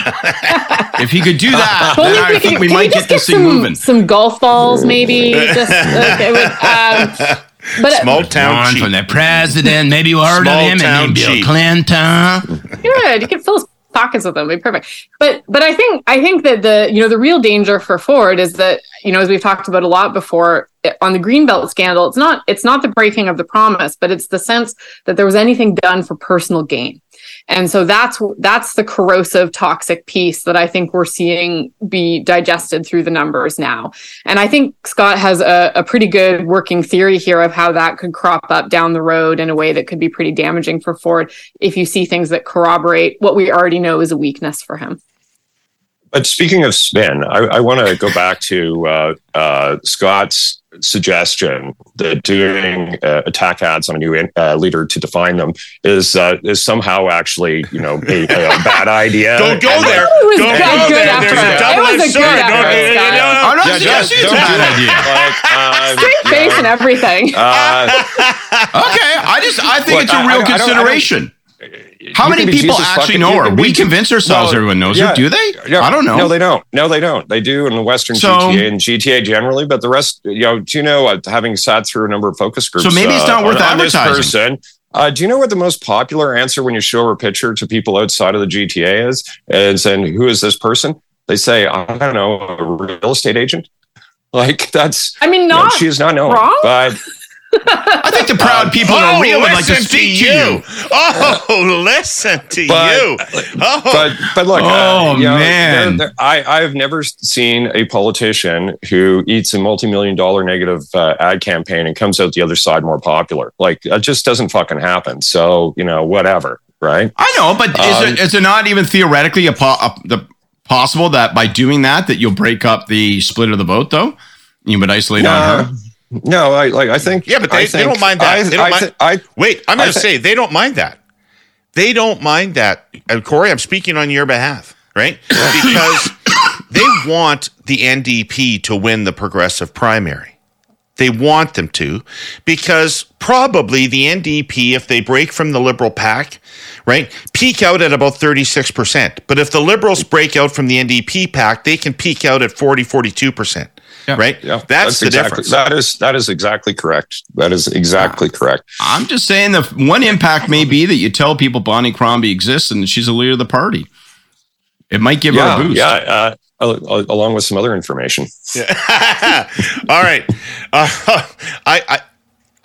[1.02, 3.44] if he could do that, well, then I think we might get this thing some,
[3.44, 3.74] moving.
[3.74, 5.32] Some golf balls, maybe.
[5.56, 7.38] just okay, with, uh, um,
[7.82, 8.84] but small town cheap.
[8.84, 9.90] from the president.
[9.90, 12.80] Maybe you heard small of him, and Bill Clinton.
[12.82, 13.22] Good.
[13.22, 14.48] You can fill his pockets with them.
[14.48, 15.08] Be perfect.
[15.20, 18.40] But but I think I think that the you know the real danger for Ford
[18.40, 20.70] is that you know as we've talked about a lot before
[21.02, 22.08] on the greenbelt scandal.
[22.08, 25.26] It's not it's not the breaking of the promise, but it's the sense that there
[25.26, 27.02] was anything done for personal gain.
[27.48, 32.86] And so that's that's the corrosive toxic piece that I think we're seeing be digested
[32.86, 33.92] through the numbers now.
[34.26, 37.98] And I think Scott has a, a pretty good working theory here of how that
[37.98, 40.96] could crop up down the road in a way that could be pretty damaging for
[40.96, 44.78] Ford if you see things that corroborate what we already know is a weakness for
[44.78, 45.00] him.
[46.12, 51.76] But speaking of spin, I, I want to go back to uh, uh, Scott's suggestion
[51.96, 56.38] that doing uh, attack ads on a new uh, leader to define them is uh,
[56.44, 59.38] is somehow actually you know a, a bad idea.
[59.40, 60.06] Don't go and, there.
[60.06, 61.22] Don't go there.
[61.22, 62.26] There's a double-edged sword.
[62.26, 64.92] I'm not suggesting it's a bad idea.
[64.92, 67.34] Like, Straight face know, and everything.
[67.46, 67.88] Uh,
[68.58, 71.32] okay, I just I think it's a real I, consideration.
[72.14, 73.50] How many people actually know her?
[73.50, 75.16] We, we convince ourselves well, everyone knows yeah, her.
[75.16, 75.54] Do they?
[75.68, 76.18] Yeah, I don't know.
[76.18, 76.64] No, they don't.
[76.74, 77.28] No, they don't.
[77.30, 80.60] They do in the Western so, GTA and GTA generally, but the rest, you know,
[80.60, 83.28] do you know, uh, having sat through a number of focus groups, so maybe it's
[83.28, 84.00] not uh, worth on, advertising.
[84.00, 84.60] On this person,
[84.94, 87.68] uh, do you know what the most popular answer when you show a picture to
[87.68, 89.24] people outside of the GTA is?
[89.48, 93.70] And saying, "Who is this person?" They say, "I don't know, a real estate agent."
[94.32, 95.16] Like that's.
[95.22, 95.58] I mean, not.
[95.58, 96.60] You know, she is not known, wrong?
[96.62, 96.98] but
[97.68, 100.32] I think the proud people oh, in real would like to speak to you.
[100.32, 100.64] you.
[100.92, 103.18] Oh, listen to but, you.
[103.62, 103.82] Oh.
[103.84, 109.24] But but look, uh, oh uh, man, know, I I've never seen a politician who
[109.28, 113.00] eats a multi-million dollar negative uh, ad campaign and comes out the other side more
[113.00, 113.54] popular.
[113.60, 115.22] Like that just doesn't fucking happen.
[115.22, 117.12] So you know, whatever, right?
[117.18, 120.28] I know, but um, is, it, is it not even theoretically a, po- a the
[120.66, 124.18] possible that by doing that that you'll break up the split of the vote though?
[124.66, 125.72] You would isolate on her.
[126.12, 126.90] No, I like.
[126.90, 127.28] I think.
[127.28, 128.38] Yeah, but they, think, they don't mind that.
[128.38, 128.96] I, they don't I, mind.
[129.00, 131.00] I, wait, I'm going to say they don't mind that.
[131.74, 132.88] They don't mind that.
[133.10, 135.20] And Kory, I'm speaking on your behalf, right?
[135.28, 136.10] Because
[136.72, 140.36] they want the NDP to win the progressive primary.
[140.98, 142.04] They want them to,
[142.46, 146.40] because probably the NDP, if they break from the Liberal pack,
[146.86, 149.20] right, peak out at about 36%.
[149.28, 152.54] But if the Liberals break out from the NDP pack, they can peak out at
[152.54, 153.68] 40, 42%.
[154.08, 154.16] Yeah.
[154.18, 154.44] Right.
[154.44, 154.58] Yeah.
[154.58, 155.52] That's, That's the exactly, difference.
[155.52, 157.24] That is that is exactly correct.
[157.36, 158.64] That is exactly correct.
[158.80, 162.72] I'm just saying the one impact may be that you tell people Bonnie Crombie exists
[162.72, 163.88] and she's a leader of the party.
[164.90, 165.78] It might give yeah, her a boost.
[165.78, 165.86] Yeah.
[165.88, 168.28] Uh, along with some other information.
[168.56, 169.50] Yeah.
[169.90, 170.24] All right.
[170.72, 170.88] Uh,
[171.66, 172.00] I, I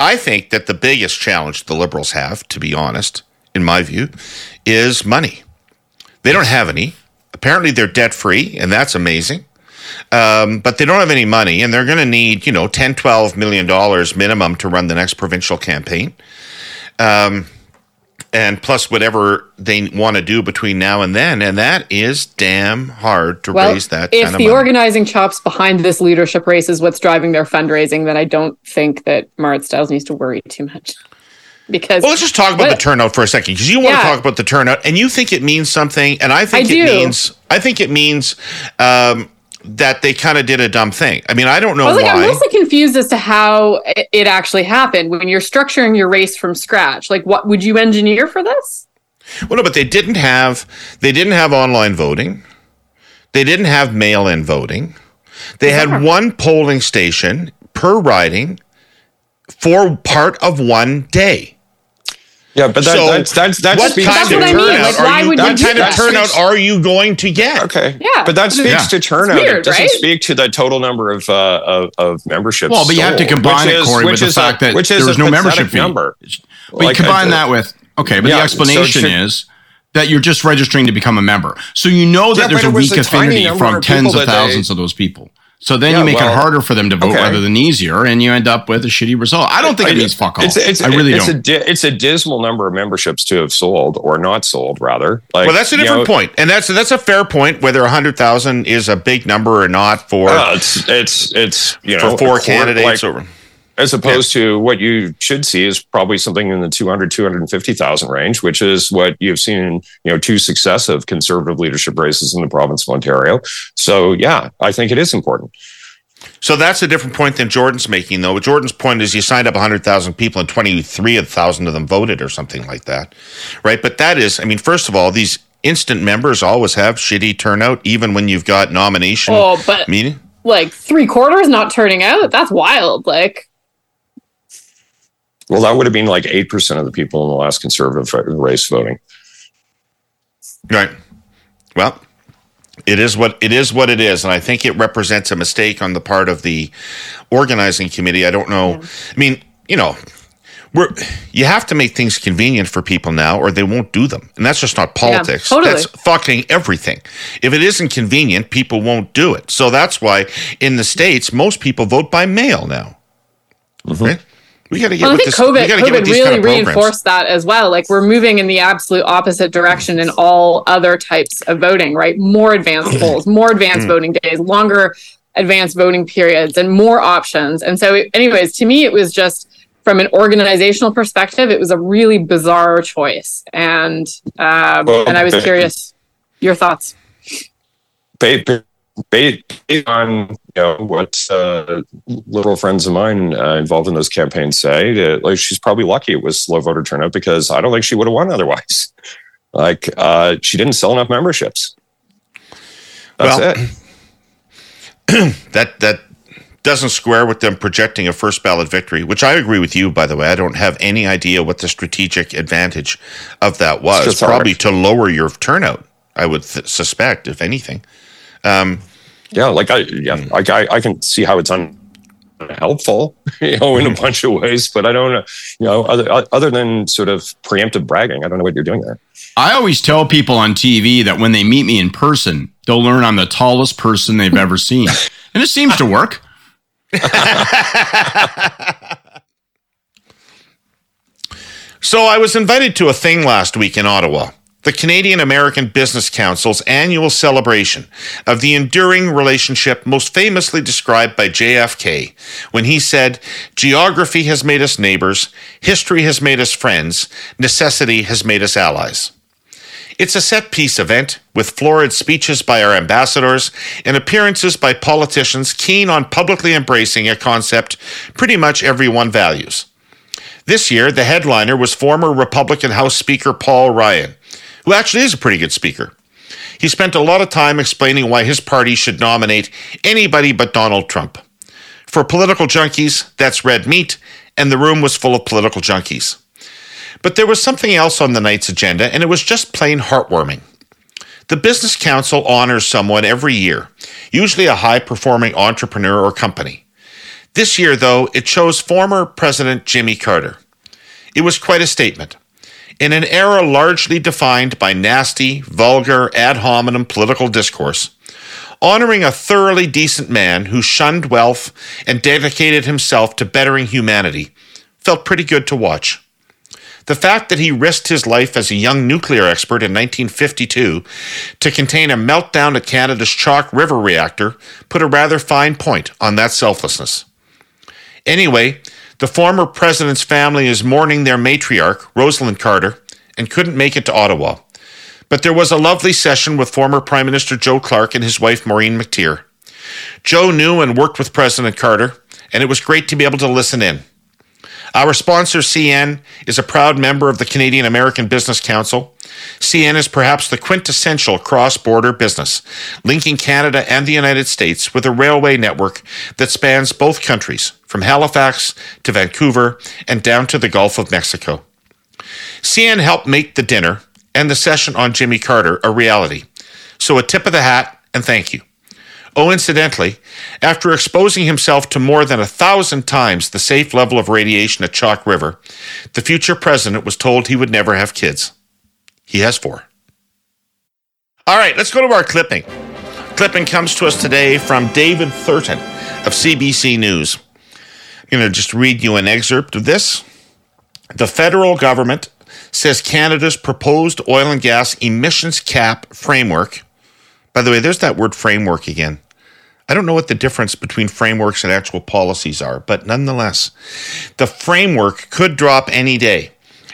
[0.01, 3.23] I think that the biggest challenge the liberals have, to be honest,
[3.55, 4.09] in my view,
[4.65, 5.43] is money.
[6.23, 6.95] They don't have any.
[7.35, 9.45] Apparently, they're debt free, and that's amazing.
[10.13, 12.95] Um, but they don't have any money, and they're going to need, you know, 10,
[12.95, 16.15] 12 million dollars minimum to run the next provincial campaign.
[16.99, 17.47] Um,
[18.33, 22.89] and plus whatever they want to do between now and then, and that is damn
[22.89, 24.55] hard to Well, raise that if kind of the money.
[24.55, 29.05] organizing chops behind this leadership race is what's driving their fundraising, then I don't think
[29.05, 30.95] that Marit Stiles needs to worry too much.
[31.71, 33.91] Because well, let's just talk about What- the turnout for a second because you want
[33.95, 34.03] Yeah.
[34.03, 36.73] to talk about the turnout, and you think it means something, and I think I
[36.73, 36.85] it do.
[36.85, 38.35] means I think it means
[38.81, 39.31] um,
[39.65, 41.23] that they kind of did a dumb thing.
[41.29, 42.27] I mean, I don't know I was like, I'm why.
[42.27, 46.55] mostly confused as to how it it actually happened when you're structuring your race from
[46.55, 47.11] scratch.
[47.11, 48.87] Like, what would you engineer for this?
[49.49, 50.67] Well, no, but they didn't have
[51.01, 52.43] they didn't have online voting.
[53.33, 54.95] They didn't have mail-in voting.
[55.61, 58.59] They had one polling station per riding
[59.49, 61.57] for part of one day.
[62.55, 64.67] Yeah, but that, So, that's that's that what speaks kind to of what I mean.
[64.67, 65.29] turnout Like, why you?
[65.29, 65.93] would you what do kind of that?
[65.95, 67.63] turnout are you going to get?
[67.63, 67.97] Okay.
[68.01, 68.25] Yeah.
[68.25, 68.79] But that speaks Yeah.
[68.79, 69.37] to turnout.
[69.37, 69.91] weird, it doesn't right?
[69.91, 72.73] speak to the total number of uh, of, of memberships.
[72.73, 74.61] Well, but you have to combine which it, is- Kory, with the is a- fact
[74.61, 75.79] that which is there a was no membership fee.
[75.79, 76.17] number.
[76.73, 79.45] But you combine uh, that with okay, but Yeah, the so explanation should- is
[79.95, 81.57] that you're just registering to become a member.
[81.75, 84.21] So you know that Yeah, there's a it was weak a affinity from tens of
[84.21, 85.31] that they- thousands of those people.
[85.63, 87.19] So then Yeah, you make well, it harder for them to vote okay.
[87.19, 89.51] rather than easier, and you end up with a shitty result.
[89.53, 90.45] I don't think it means fuck all.
[90.45, 91.37] It's, it's, I really it's don't.
[91.37, 95.23] A di- it's a dismal number of memberships to have sold or not sold, rather.
[95.35, 97.61] Like, Well, that's a different know, point, and that's that's a fair point.
[97.61, 101.99] Whether hundred thousand is a big number or not for uh, it's it's it's you
[101.99, 103.27] know for four candidates, like, or
[103.81, 108.43] as opposed to what you should see is probably something in the 200 250,000 range
[108.43, 109.73] which is what you've seen in
[110.05, 113.41] you know two successive conservative leadership races in the province of Ontario
[113.77, 115.51] so yeah i think it is important
[116.41, 118.39] So that's a different point than Jordan's making, though.
[118.39, 122.67] Jordan's point is you signed up 100,000 people and 23,000 of them voted or something
[122.67, 123.15] like that,
[123.65, 123.81] right?
[123.81, 127.81] But that is, I mean, first of all, these instant members always have shitty turnout,
[127.85, 130.21] even when you've got nomination Oh, but meeting.
[130.45, 132.31] like three quarters not turning out.
[132.31, 133.07] That's wild.
[133.07, 133.49] Like,
[135.51, 138.67] well that would have been like 8% of the people in the last conservative race
[138.69, 138.99] voting
[140.69, 140.91] Right.
[141.77, 142.01] Well,
[142.87, 145.83] it is what it is what it is, and I think it represents a mistake
[145.83, 146.71] on the part of the
[147.31, 148.27] organizing committee.
[148.27, 148.81] I don't know.
[148.83, 149.97] I mean, you know,
[150.75, 150.89] we're
[151.33, 154.45] you have to make things convenient for people now, or they won't do them, and
[154.45, 155.49] that's just not politics.
[155.49, 155.73] totally.
[155.73, 157.01] That's fucking everything.
[157.43, 159.51] If it isn't convenient, people won't do it.
[159.51, 160.27] So that's why
[160.61, 162.97] in the states, most people vote by mail now.
[163.87, 164.05] Mm-hmm.
[164.05, 164.25] Right?
[164.71, 165.39] We got to get well, I think this.
[165.39, 167.71] COVID, COVID really kind of reinforced that as well.
[167.71, 172.17] Like, we're moving in the absolute opposite direction in all other types of voting, right?
[172.19, 173.53] More advanced polls, more Mm.
[173.53, 174.95] advanced voting days, longer
[175.35, 177.63] advanced voting periods, and more options.
[177.63, 179.49] And so, anyways, to me, it was just
[179.83, 183.43] from an organizational perspective, it was a really bizarre choice.
[183.53, 184.07] And
[184.39, 185.95] um, Well, and I was curious,
[186.41, 186.95] your thoughts.
[189.09, 194.61] Based on you know what uh, liberal friends of mine uh, involved in those campaigns
[194.61, 197.85] say, that, like she's probably lucky it was low voter turnout because I don't think
[197.85, 198.93] she would have won otherwise.
[199.53, 201.75] Like uh, she didn't sell enough memberships.
[203.19, 203.71] That's Well, it.
[205.53, 206.01] that that
[206.63, 209.91] doesn't square with them projecting a first ballot victory, which I agree with you.
[209.91, 212.99] By the way, I don't have any idea what the strategic advantage
[213.43, 214.21] of that was.
[214.21, 214.59] Probably rhetoric.
[214.59, 215.85] to lower your turnout.
[216.15, 217.83] I would th- suspect, if anything.
[219.33, 223.87] Yeah, like I yeah, like I, I can see how it's unhelpful, you know, in
[223.87, 223.95] a Hmm.
[223.95, 224.69] bunch of ways.
[224.69, 225.23] But I don't know,
[225.61, 228.81] you know, other other than sort of preemptive bragging, I don't know what you're doing
[228.81, 228.99] there.
[229.37, 233.05] I always tell people on TV that when they meet me in person, they'll learn
[233.05, 234.89] I'm the tallest person they've ever seen.
[235.33, 236.23] And it seems to work.
[241.81, 244.31] So I was invited to a thing last week in Ottawa.
[244.63, 247.87] The Canadian American Business Council's annual celebration
[248.27, 252.13] of the enduring relationship most famously described by JFK
[252.51, 253.21] when he said,
[253.57, 259.13] Geography has made us neighbors, history has made us friends, necessity has made us allies.
[259.99, 263.51] It's a set piece event with florid speeches by our ambassadors
[263.87, 267.79] and appearances by politicians keen on publicly embracing a concept
[268.13, 269.67] pretty much everyone values.
[270.47, 274.17] This year, the headliner was former Republican House Speaker Paul Ryan,
[274.71, 275.93] who actually is a pretty good speaker.
[276.61, 279.51] He spent a lot of time explaining why his party should nominate
[279.83, 281.19] anybody but Donald Trump.
[281.89, 283.99] For political junkies, that's red meat,
[284.37, 286.23] and the room was full of political junkies.
[287.03, 290.39] But there was something else on the night's agenda, and it was just plain heartwarming.
[291.27, 293.71] The Business Council honors someone every year,
[294.13, 296.65] usually a high performing entrepreneur or company.
[297.35, 300.37] This year, though, it chose former President Jimmy Carter.
[301.17, 302.17] It was quite a statement.
[302.81, 307.91] In an era largely defined by nasty, vulgar, ad hominem political discourse,
[308.63, 311.53] honoring a thoroughly decent man who shunned wealth
[311.87, 314.35] and dedicated himself to bettering humanity
[314.79, 316.03] felt pretty good to watch.
[316.87, 320.83] The fact that he risked his life as a young nuclear expert in 1952
[321.39, 324.37] to contain a meltdown at Canada's Chalk River reactor
[324.71, 327.05] put a rather fine point on that selflessness.
[328.07, 328.63] Anyway,
[329.01, 332.83] the former president's family is mourning their matriarch, Rosalynn Carter,
[333.17, 334.37] and couldn't make it to Ottawa.
[335.09, 338.47] But there was a lovely session with former Prime Minister Joe Clark and his wife,
[338.47, 339.25] Maureen McTeer.
[340.05, 341.95] Joe knew and worked with President Carter,
[342.33, 343.81] and it was great to be able to listen in.
[344.75, 348.95] Our sponsor, CN, is a proud member of the Canadian American Business Council.
[349.41, 352.43] CN is perhaps the quintessential cross border business,
[352.85, 355.83] linking Canada and the United States with a railway network
[356.17, 358.55] that spans both countries, from Halifax
[358.85, 361.45] to Vancouver and down to the Gulf of Mexico.
[362.43, 363.83] CN helped make the dinner
[364.15, 366.25] and the session on Jimmy Carter a reality.
[366.79, 368.41] So a tip of the hat and thank you.
[369.17, 369.97] Oh, incidentally,
[370.41, 374.73] after exposing himself to more than a thousand times the safe level of radiation at
[374.73, 375.41] Chalk River,
[375.95, 378.33] the future president was told he would never have kids.
[379.05, 379.65] He has four.
[381.27, 382.45] All right, let's go to our clipping.
[383.17, 385.59] Clipping comes to us today from David Thurton
[386.07, 387.19] of CBC News.
[388.13, 390.05] I'm going to just read you an excerpt of this.
[390.95, 392.11] The federal government
[392.53, 396.65] says Canada's proposed oil and gas emissions cap framework
[397.33, 399.01] by the way, there's that word framework again.
[399.69, 403.53] I don't know what the difference between frameworks and actual policies are, but nonetheless,
[404.17, 406.33] the framework could drop any day.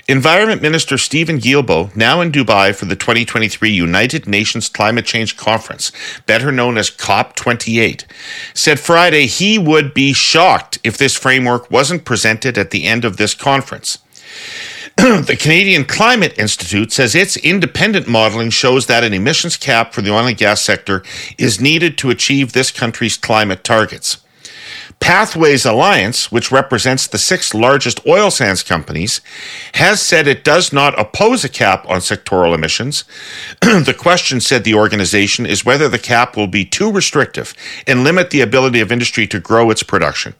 [0.08, 5.90] Environment Minister Stephen Guilbeault, now in Dubai for the 2023 United Nations Climate Change Conference,
[6.26, 8.04] better known as COP28,
[8.54, 13.16] said Friday he would be shocked if this framework wasn't presented at the end of
[13.16, 13.98] this conference.
[15.26, 20.10] the Canadian Climate Institute says its independent modeling shows that an emissions cap for the
[20.10, 21.02] oil and gas sector
[21.36, 24.18] is needed to achieve this country's climate targets.
[24.98, 29.20] Pathways Alliance, which represents the six largest oil sands companies,
[29.74, 33.04] has said it does not oppose a cap on sectoral emissions.
[33.60, 37.52] the question, said the organization, is whether the cap will be too restrictive
[37.86, 40.34] and limit the ability of industry to grow its production.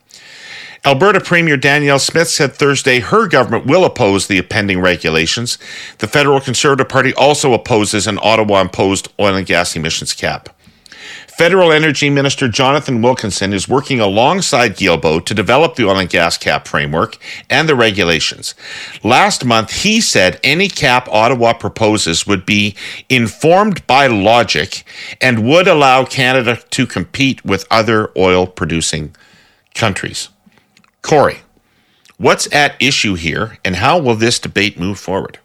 [0.86, 5.58] Alberta Premier Danielle Smith said Thursday her government will oppose the pending regulations.
[5.98, 10.48] The federal Conservative Party also opposes an Ottawa imposed oil and gas emissions cap.
[11.26, 16.38] Federal Energy Minister Jonathan Wilkinson is working alongside Guilbeault to develop the oil and gas
[16.38, 17.18] cap framework
[17.50, 18.54] and the regulations.
[19.02, 22.76] Last month, he said any cap Ottawa proposes would be
[23.08, 24.84] informed by logic
[25.20, 29.16] and would allow Canada to compete with other oil producing
[29.74, 30.28] countries.
[31.06, 31.38] Kory,
[32.16, 35.38] what's at issue here and how will this debate move forward?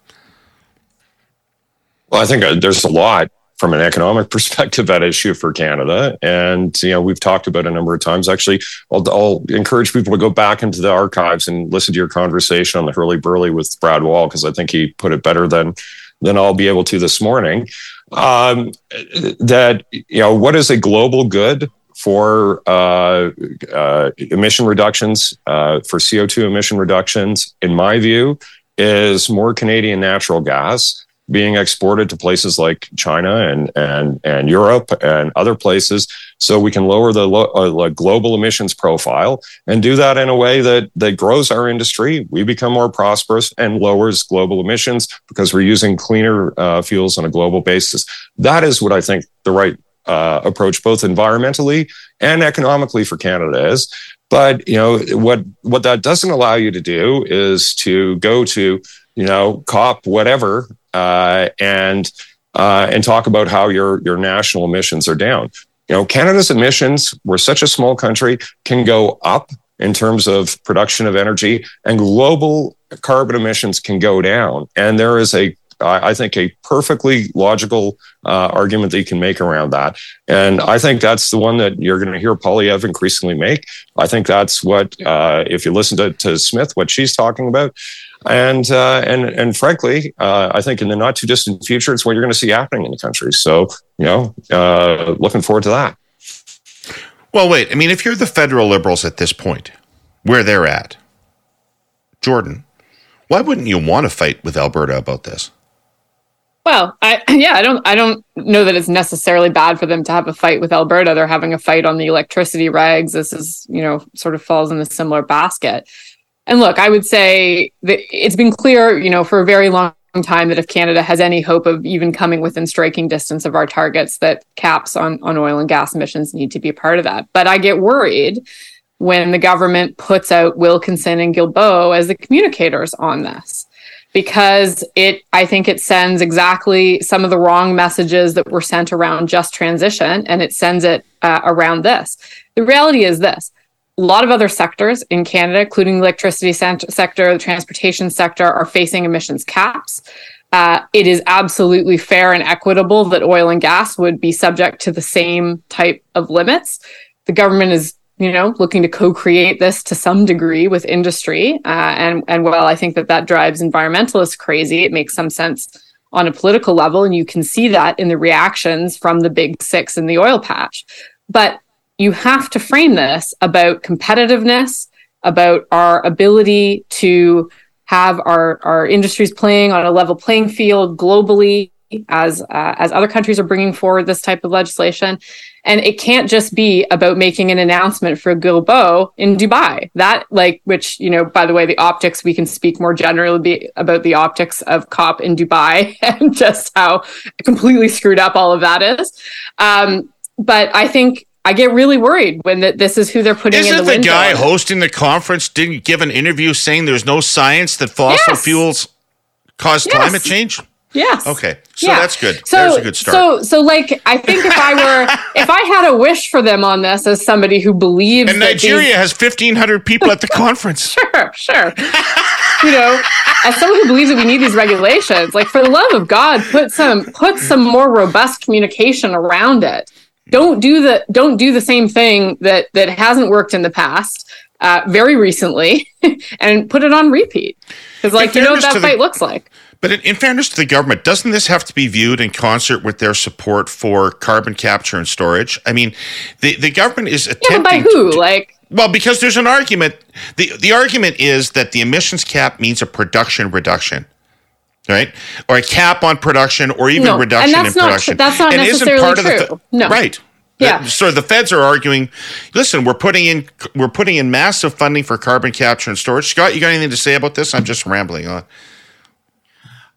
[2.10, 6.18] Well, I think uh, there's a lot from an economic perspective at issue for Canada.
[6.24, 8.28] And, you know, we've talked about a number of times.
[8.28, 8.60] Actually,
[8.92, 12.80] I'll, I'll encourage people to go back into the archives and listen to your conversation
[12.80, 15.76] on the Herle Burly with Brad Wall, because I think he put it better than,
[16.22, 17.70] than I'll be able to this morning.
[18.12, 18.72] Um,
[19.40, 21.70] that, you know, what is a global good
[22.04, 23.30] for uh,
[23.74, 28.40] uh, emission reductions, uh, for CO2 emission reductions, in my view,
[28.78, 34.92] is more Canadian natural gas being exported to places like China and and and Europe
[35.02, 36.08] and other places,
[36.40, 40.36] so we can lower the lo- uh, global emissions profile and do that in a
[40.36, 42.28] way that that grows our industry.
[42.30, 47.26] We become more prosperous and lowers global emissions because we're using cleaner uh, fuels on
[47.26, 48.06] a global basis.
[48.38, 53.68] That is what I think the right uh, approach, both environmentally and economically for Canada
[53.68, 53.94] is.
[54.30, 58.82] But you know what what that doesn't allow you to do is to go to
[59.16, 62.10] you know COP whatever uh, and
[62.54, 65.52] uh, and talk about how your your national emissions are down.
[65.90, 70.64] You know Canada's emissions, we're such a small country, can go up in terms of
[70.64, 74.68] production of energy, and global carbon emissions can go down.
[74.76, 79.42] And there is a I, think, a perfectly logical uh, argument that you can make
[79.42, 79.98] around that.
[80.28, 83.66] And I think that's the one that you're going to hear Poilievre increasingly make.
[83.98, 87.76] I think that's what, uh, if you listen to, to Smith, what she's talking about.
[88.28, 92.06] And uh, and and frankly, uh, I think in the not too distant future, it's
[92.06, 93.34] what you're going to see happening in the country.
[93.34, 93.68] So
[93.98, 95.98] you know, uh, looking forward to that.
[97.34, 97.72] Well, wait.
[97.72, 99.72] I mean, if you're the federal liberals at this point,
[100.22, 100.98] where they're at,
[102.22, 102.66] Jordan,
[103.28, 105.50] why wouldn't you want to fight with Alberta about this?
[106.66, 110.12] Well, I yeah, I don't I don't know that it's necessarily bad for them to
[110.12, 111.14] have a fight with Alberta.
[111.14, 113.14] They're having a fight on the electricity regs.
[113.14, 115.90] This is, you know, sort of falls in a similar basket.
[116.48, 119.94] And look, I would say that it's been clear, you know, for a very long
[120.24, 123.66] time that if Canada has any hope of even coming within striking distance of our
[123.66, 127.06] targets, that caps on, on oil and gas emissions need to be a part of
[127.06, 127.28] that.
[127.32, 128.46] But I get worried
[128.98, 133.66] when the government puts out Wilkinson and Guilbeault as the communicators on this
[134.14, 138.92] because it I think it sends exactly some of the wrong messages that were sent
[138.92, 142.18] around just transition and it sends it uh, around this.
[142.56, 143.52] The reality is this.
[143.98, 148.66] A lot of other sectors in Canada, including the electricity sector, the transportation sector, are
[148.66, 150.02] facing emissions caps.
[150.52, 154.92] Uh, it is absolutely fair and equitable that oil and gas would be subject to
[154.92, 156.80] the same type of limits.
[157.26, 161.56] The government is you know, looking to co-create this to some degree with industry.
[161.66, 165.68] Uh, and and while I think that that drives environmentalists crazy, it makes some sense
[166.14, 169.62] on a political level, and you can see that in the reactions from the big
[169.64, 170.86] six in the oil patch.
[171.30, 171.62] But
[171.98, 174.88] you have to frame this about competitiveness,
[175.24, 177.50] about our ability to
[177.86, 181.72] have our our industries playing on a level playing field globally
[182.08, 185.18] as uh, as other countries are bringing forward this type of legislation
[185.64, 189.92] and it can't just be about making an announcement for Guilbeault in Dubai.
[189.96, 193.70] That, like, which, you know, by the way, the optics, we can speak more generally
[193.76, 197.04] about the optics of COP in Dubai and just how
[197.44, 199.22] completely screwed up all of that is.
[199.58, 203.60] Um, but I think I get really worried when the, this is who they're putting
[203.60, 207.20] Isn't in the, the guy hosting the conference didn't give an interview saying there's no
[207.20, 208.44] science that fossil yes.
[208.44, 208.88] fuels
[209.58, 209.96] cause yes.
[209.96, 210.60] climate change?
[210.94, 211.26] Yes.
[211.26, 211.60] Okay.
[211.76, 212.00] So yeah.
[212.00, 212.46] that's good.
[212.46, 213.16] So, There's a good start.
[213.16, 215.04] So, so like, I think if I were,
[215.42, 218.88] if I had a wish for them on this as somebody who believes, and Nigeria
[218.88, 218.96] these...
[218.96, 220.90] has 1,500 people at the conference.
[220.90, 221.74] sure, sure.
[222.64, 223.02] you know,
[223.46, 226.44] as someone who believes that we need these regulations, like for the love of God,
[226.52, 229.90] put some, put some more robust communication around it.
[230.30, 234.30] Don't do the, don't do the same thing that that hasn't worked in the past.
[234.60, 235.88] Uh, very recently,
[236.40, 237.58] and put it on repeat
[237.96, 239.50] because, like, you know what that fight the- looks like
[239.82, 242.84] but in, in, fairness to the government, doesn't this have to be viewed in concert
[242.84, 245.60] with their support for carbon capture and storage?
[245.66, 245.94] I mean,
[246.40, 247.52] the, the government is attempting.
[247.52, 248.12] Yeah, by who?
[248.12, 248.56] To, like.
[248.70, 249.96] Well, because there's an argument.
[250.38, 254.06] The, the argument is that the emissions cap means a production reduction
[254.90, 255.14] right?
[255.48, 258.18] Or a cap on production, or even no, reduction and that's in not, production.
[258.18, 259.56] That's not and necessarily isn't part true.
[259.56, 260.20] Of the, no, right?
[260.60, 260.84] Yeah.
[260.84, 262.10] So the feds are arguing.
[262.54, 266.28] Listen, we're putting in we're putting in massive funding for carbon capture and storage.
[266.28, 267.56] Scott, you got anything to say about this?
[267.56, 268.44] I'm just rambling on.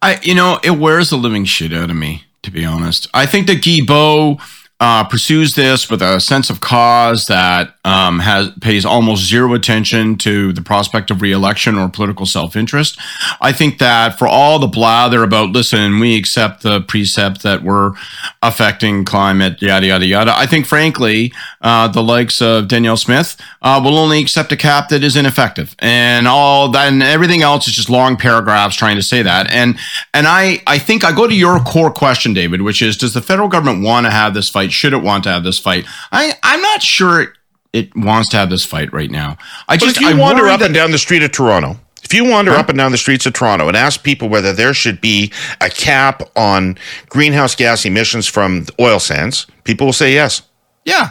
[0.04, 3.08] I, you know, it wears the living shit out of me, to be honest.
[3.14, 4.38] I think that Guilbeault
[4.80, 10.16] uh, pursues this with a sense of cause that um, has pays almost zero attention
[10.16, 12.98] to the prospect of reelection or political self-interest.
[13.40, 17.92] I think that for all the blather about listen, we accept the precept that we're
[18.42, 20.36] affecting climate, yada yada yada.
[20.36, 24.88] I think, frankly, uh, the likes of Danielle Smith uh, will only accept a cap
[24.88, 29.02] that is ineffective, and all that, and everything else is just long paragraphs trying to
[29.02, 29.48] say that.
[29.50, 29.78] And
[30.12, 33.22] and I I think I go to your core question, David, which is, does the
[33.22, 34.63] federal government want to have this fight?
[34.72, 35.86] Should it want to have this fight?
[36.12, 37.34] I I'm not sure
[37.72, 39.36] it wants to have this fight right now.
[39.68, 42.12] I just if you I wander up that- and down the street of Toronto, if
[42.14, 42.58] you wander huh?
[42.60, 45.70] up and down the streets of Toronto and ask people whether there should be a
[45.70, 50.42] cap on greenhouse gas emissions from oil sands, people will say yes.
[50.84, 51.10] Yeah.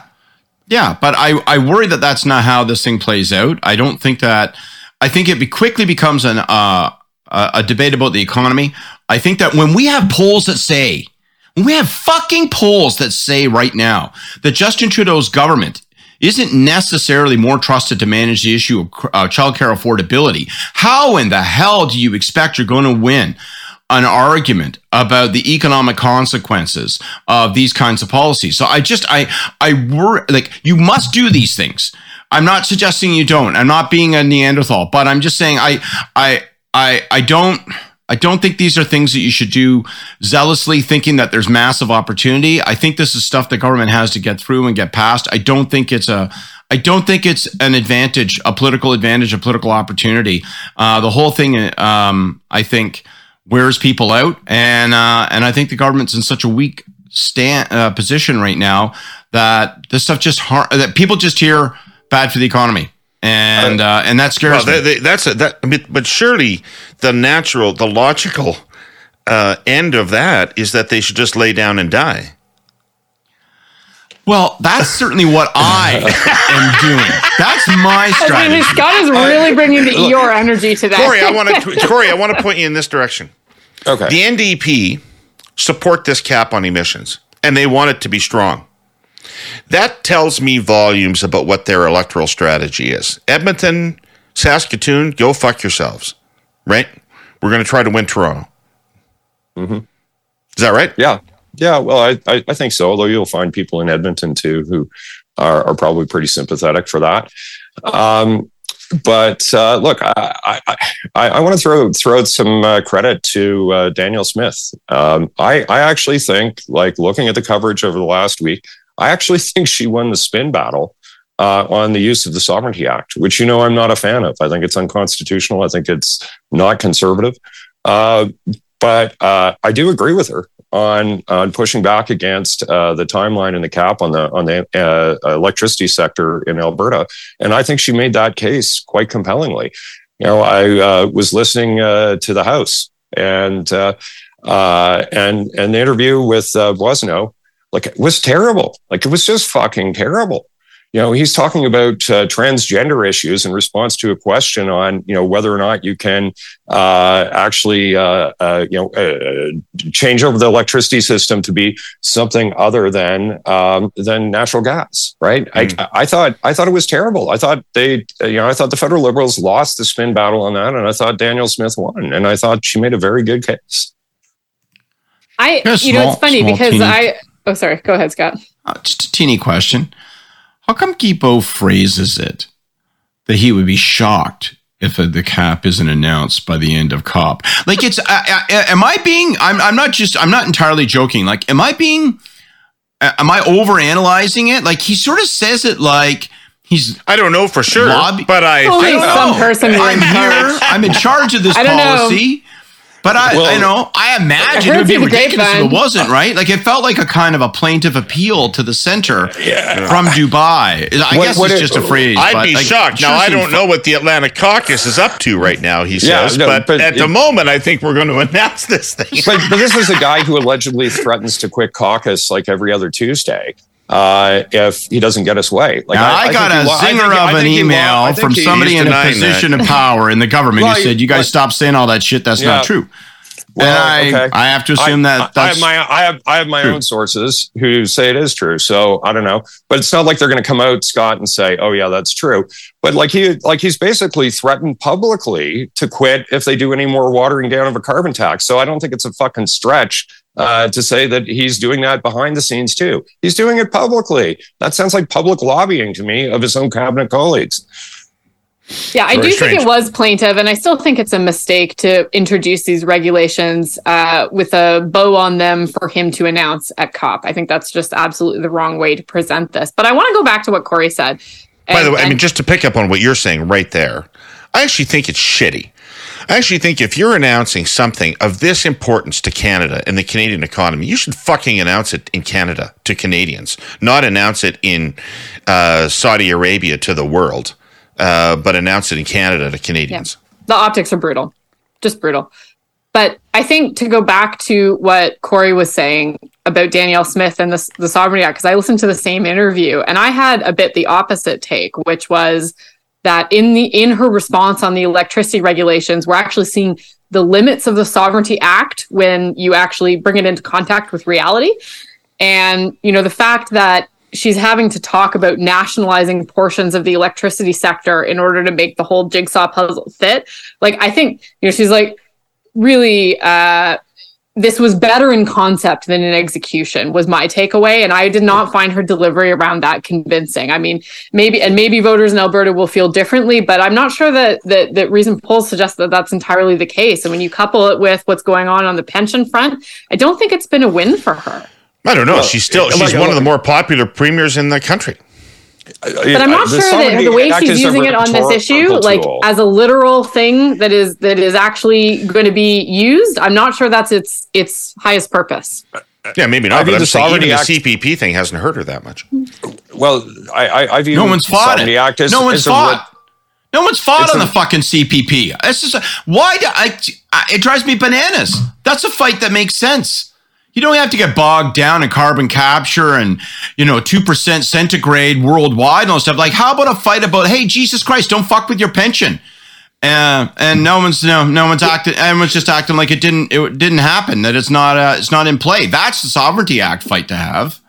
[0.68, 3.60] Yeah, but I, I worry that that's not how this thing plays out.
[3.64, 4.56] I don't think that.
[5.01, 6.91] I think it be, quickly becomes an uh,
[7.30, 8.74] a debate about the economy.
[9.10, 11.08] I think that when we have polls that say,
[11.56, 15.82] we have fucking polls that say right now that Justin Trudeau's government
[16.20, 20.47] isn't necessarily more trusted to manage the issue of uh, childcare affordability.
[20.74, 23.36] How in the hell do you expect you're going to win
[23.89, 28.58] an argument about the economic consequences of these kinds of policies?
[28.58, 29.30] So I just, I,
[29.60, 31.91] I were like, you must do these things.
[32.32, 33.56] I'm not suggesting you don't.
[33.56, 35.84] I'm not being a Neanderthal, but I'm just saying I,
[36.16, 36.43] I,
[36.74, 37.62] I, I don't,
[38.14, 39.84] I don't think these are things that you should do
[40.24, 42.61] zealously thinking that there's massive opportunity.
[42.61, 45.28] I think this is stuff the government has to get through and get past.
[45.32, 46.30] I don't think it's a
[46.70, 50.43] I don't think it's an advantage, a political advantage, a political opportunity.
[50.78, 53.03] Uh, the whole thing, um, I think,
[53.47, 57.72] wears people out, and uh, and I think the government's in such a weak stand
[57.72, 58.93] uh, position right now
[59.32, 61.76] that this stuff just har- that people just hear
[62.11, 62.91] bad for the economy
[63.24, 64.99] and uh, uh, and that scares well, me.
[64.99, 65.88] that's a, that.
[65.89, 66.61] But surely
[66.99, 68.57] the natural, the logical
[69.26, 72.34] uh, end of that is that they should just lay down and die.
[74.26, 75.99] Well, that's certainly what I
[76.49, 77.11] am doing.
[77.38, 78.34] That's my strategy.
[78.36, 80.99] I mean, Scott is really bringing the Eeyore energy to that.
[80.99, 83.30] Kory, I want to Kory, I want to point you in this direction.
[83.88, 84.07] Okay.
[84.09, 85.01] The NDP
[85.55, 88.65] support this cap on emissions, and they want it to be strong.
[89.69, 93.19] That tells me volumes about what their electoral strategy is.
[93.27, 93.99] Edmonton,
[94.33, 96.15] Saskatoon, go fuck yourselves,
[96.65, 96.87] right?
[97.41, 98.47] We're going to try to win Toronto.
[99.57, 99.79] Mm-hmm.
[100.57, 100.93] Is that right?
[100.97, 101.19] Yeah.
[101.55, 101.77] Yeah.
[101.79, 102.89] Well, I, I, I, think so.
[102.89, 104.89] Although you'll find people in Edmonton too who
[105.37, 107.31] are, are probably pretty sympathetic for that.
[107.83, 108.49] Um,
[109.03, 110.75] but uh, look, I, I,
[111.15, 114.73] I, I want to throw throw some uh, credit to uh, Danielle Smith.
[114.89, 118.63] Um, I, I actually think, like looking at the coverage over the last week,
[118.97, 120.95] I actually think she won the spin battle
[121.39, 124.23] uh, on the use of the Sovereignty Act, which you know I'm not a fan
[124.23, 124.35] of.
[124.41, 125.63] I think it's unconstitutional.
[125.63, 126.19] I think it's
[126.51, 127.35] not conservative.
[127.85, 128.29] Uh,
[128.79, 133.55] but uh, I do agree with her on on pushing back against uh, the timeline
[133.55, 137.07] and the cap on the on the uh, electricity sector in Alberta,
[137.39, 139.71] and I think she made that case quite compellingly.
[140.19, 143.71] You know, I uh, was listening to the House and
[144.45, 147.33] uh, and and the interview with uh, Boissonnault,
[147.74, 148.78] like it was terrible.
[148.89, 150.47] Like it was just fucking terrible
[150.93, 155.13] you know he's talking about uh, transgender issues in response to a question on you
[155.13, 156.32] know whether or not you can
[156.69, 159.49] uh, actually uh, uh you know uh,
[159.91, 165.45] change over the electricity system to be something other than um, than natural gas right
[165.47, 165.76] mm.
[165.80, 168.69] I, I thought i thought it was terrible i thought they you know i thought
[168.69, 172.13] the federal liberals lost the spin battle on that and i thought Danielle smith won
[172.13, 173.93] and i thought she made a very good case
[175.39, 177.15] i yeah, you small, know it's funny because teeny, i
[177.45, 179.93] oh sorry go ahead scott uh, just a teeny question
[180.61, 182.47] how come Guilbeault phrases it
[183.25, 187.41] that he would be shocked if the cap isn't announced by the end of COP?
[187.67, 190.85] Like, it's, uh, uh, uh, am I being, I'm, I'm not just, I'm not entirely
[190.85, 191.25] joking.
[191.25, 192.19] Like, am I being,
[193.01, 194.63] uh, am I over analyzing it?
[194.63, 196.29] Like, he sort of says it like,
[196.65, 200.57] He's I don't know for sure, lobby- but I Only some person I'm here.
[200.63, 202.37] I'm in charge of this policy.
[202.37, 202.41] Know.
[203.04, 206.34] But I, well, you know, I imagine it would be ridiculous if it wasn't, right?
[206.34, 209.88] Like it felt like a kind of a plaintive appeal to the center yeah.
[209.89, 210.88] from Dubai.
[210.93, 212.16] I what, guess what it's it, just a phrase.
[212.18, 213.01] I'd be like, shocked.
[213.01, 215.84] Now I don't know what the Atlantic Caucus is up to right now.
[215.84, 218.20] He yeah, says, no, but, but, at it, the moment, I think we're going to
[218.20, 219.22] announce this thing.
[219.26, 222.89] But, but this is a guy who allegedly threatens to quit caucus like every other
[222.89, 223.54] Tuesday
[223.93, 225.83] uh, if he doesn't get his way.
[225.85, 229.61] Like I, I, got a zinger of an email from somebody in a position that.
[229.61, 232.25] of power in the government well, who said, "You guys stop saying all that shit.
[232.25, 232.55] That's yeah.
[232.55, 232.89] not true."
[233.55, 234.35] Well, and I, okay.
[234.35, 236.73] I have to assume I, that I have my I have I have my true.
[236.73, 238.57] own sources who say it is true.
[238.57, 241.29] So I don't know, but it's not like they're going to come out Scott and
[241.29, 242.47] say, "Oh yeah, that's true."
[242.81, 247.11] But like he like he's basically threatened publicly to quit if they do any more
[247.11, 248.43] watering down of a carbon tax.
[248.43, 250.07] So I don't think it's a fucking stretch
[250.38, 253.05] uh, to say that he's doing that behind the scenes too.
[253.21, 254.39] He's doing it publicly.
[254.59, 257.65] That sounds like public lobbying to me of his own cabinet colleagues.
[258.93, 259.39] Yeah, I do strange.
[259.39, 263.77] think it was plaintive, and I still think it's a mistake to introduce these regulations
[263.86, 267.21] uh, with a bow on them for him to announce at COP.
[267.25, 269.71] I think that's just absolutely the wrong way to present this.
[269.71, 271.19] But I want to go back to what Kory said.
[271.67, 273.47] And, By the way, and- I mean, just to pick up on what you're saying
[273.49, 274.05] right there,
[274.53, 275.71] I actually think it's shitty.
[276.30, 280.43] I actually think if you're announcing something of this importance to Canada and the Canadian
[280.43, 284.95] economy, you should fucking announce it in Canada to Canadians, not announce it in
[285.47, 287.55] uh, Saudi Arabia to the world
[287.99, 290.17] uh, but announce it in Canada to Canadians.
[290.19, 290.45] Yeah.
[290.47, 291.34] The optics are brutal,
[291.82, 292.32] just brutal.
[292.91, 297.51] But I think to go back to what Kory was saying about Danielle Smith and
[297.51, 300.53] the, the Sovereignty Act, because I listened to the same interview and I had a
[300.53, 302.53] bit the opposite take, which was
[303.04, 306.80] that in the in her response on the electricity regulations, we're actually seeing
[307.12, 311.51] the limits of the Sovereignty Act when you actually bring it into contact with reality.
[312.20, 316.93] And you know the fact that she's having to talk about nationalizing portions of the
[316.93, 320.30] electricity sector in order to make the whole jigsaw puzzle fit.
[320.62, 321.97] Like I think, you know, she's like
[322.56, 323.78] really uh
[324.36, 328.51] this was better in concept than in execution was my takeaway and i did not
[328.51, 330.81] find her delivery around that convincing i mean
[331.11, 334.73] maybe and maybe voters in alberta will feel differently but i'm not sure that that,
[334.73, 338.01] that recent polls suggest that that's entirely the case and when you couple it with
[338.05, 341.13] what's going on on the pension front i don't think it's been a win for
[341.13, 341.47] her
[341.86, 342.13] I don't know.
[342.13, 344.95] Well, she's still she's like, one of the more popular premiers in the country.
[345.82, 349.38] But I'm not sure that the way she's using it on this issue, like as
[349.39, 353.69] a literal thing that is that is actually going to be used, I'm not sure
[353.69, 355.65] that's its its highest purpose.
[356.17, 356.61] Yeah, maybe not.
[356.61, 359.05] I but I'm saying even act- the CPP thing hasn't hurt her that much.
[359.74, 361.76] Well, I, I, I view no one's fought it.
[361.76, 362.93] Act as, no one's fought.
[363.53, 365.34] no one's fought on a, the fucking CPP.
[365.43, 366.38] This is a, why.
[366.38, 366.78] Do I,
[367.13, 368.38] I, it drives me bananas.
[368.63, 370.12] That's a fight that makes sense.
[370.54, 373.20] You don't have to get bogged down in carbon capture and,
[373.58, 376.16] you know, 2% centigrade worldwide and all stuff.
[376.16, 379.20] Like, how about a fight about, hey, Jesus Christ, don't fuck with your pension?
[379.82, 381.93] Uh, and no one's no no one's acting.
[381.95, 384.22] Everyone's just acting like it didn't it didn't happen.
[384.22, 385.66] That it's not uh, it's not in play.
[385.66, 387.60] That's the Sovereignty Act fight to have.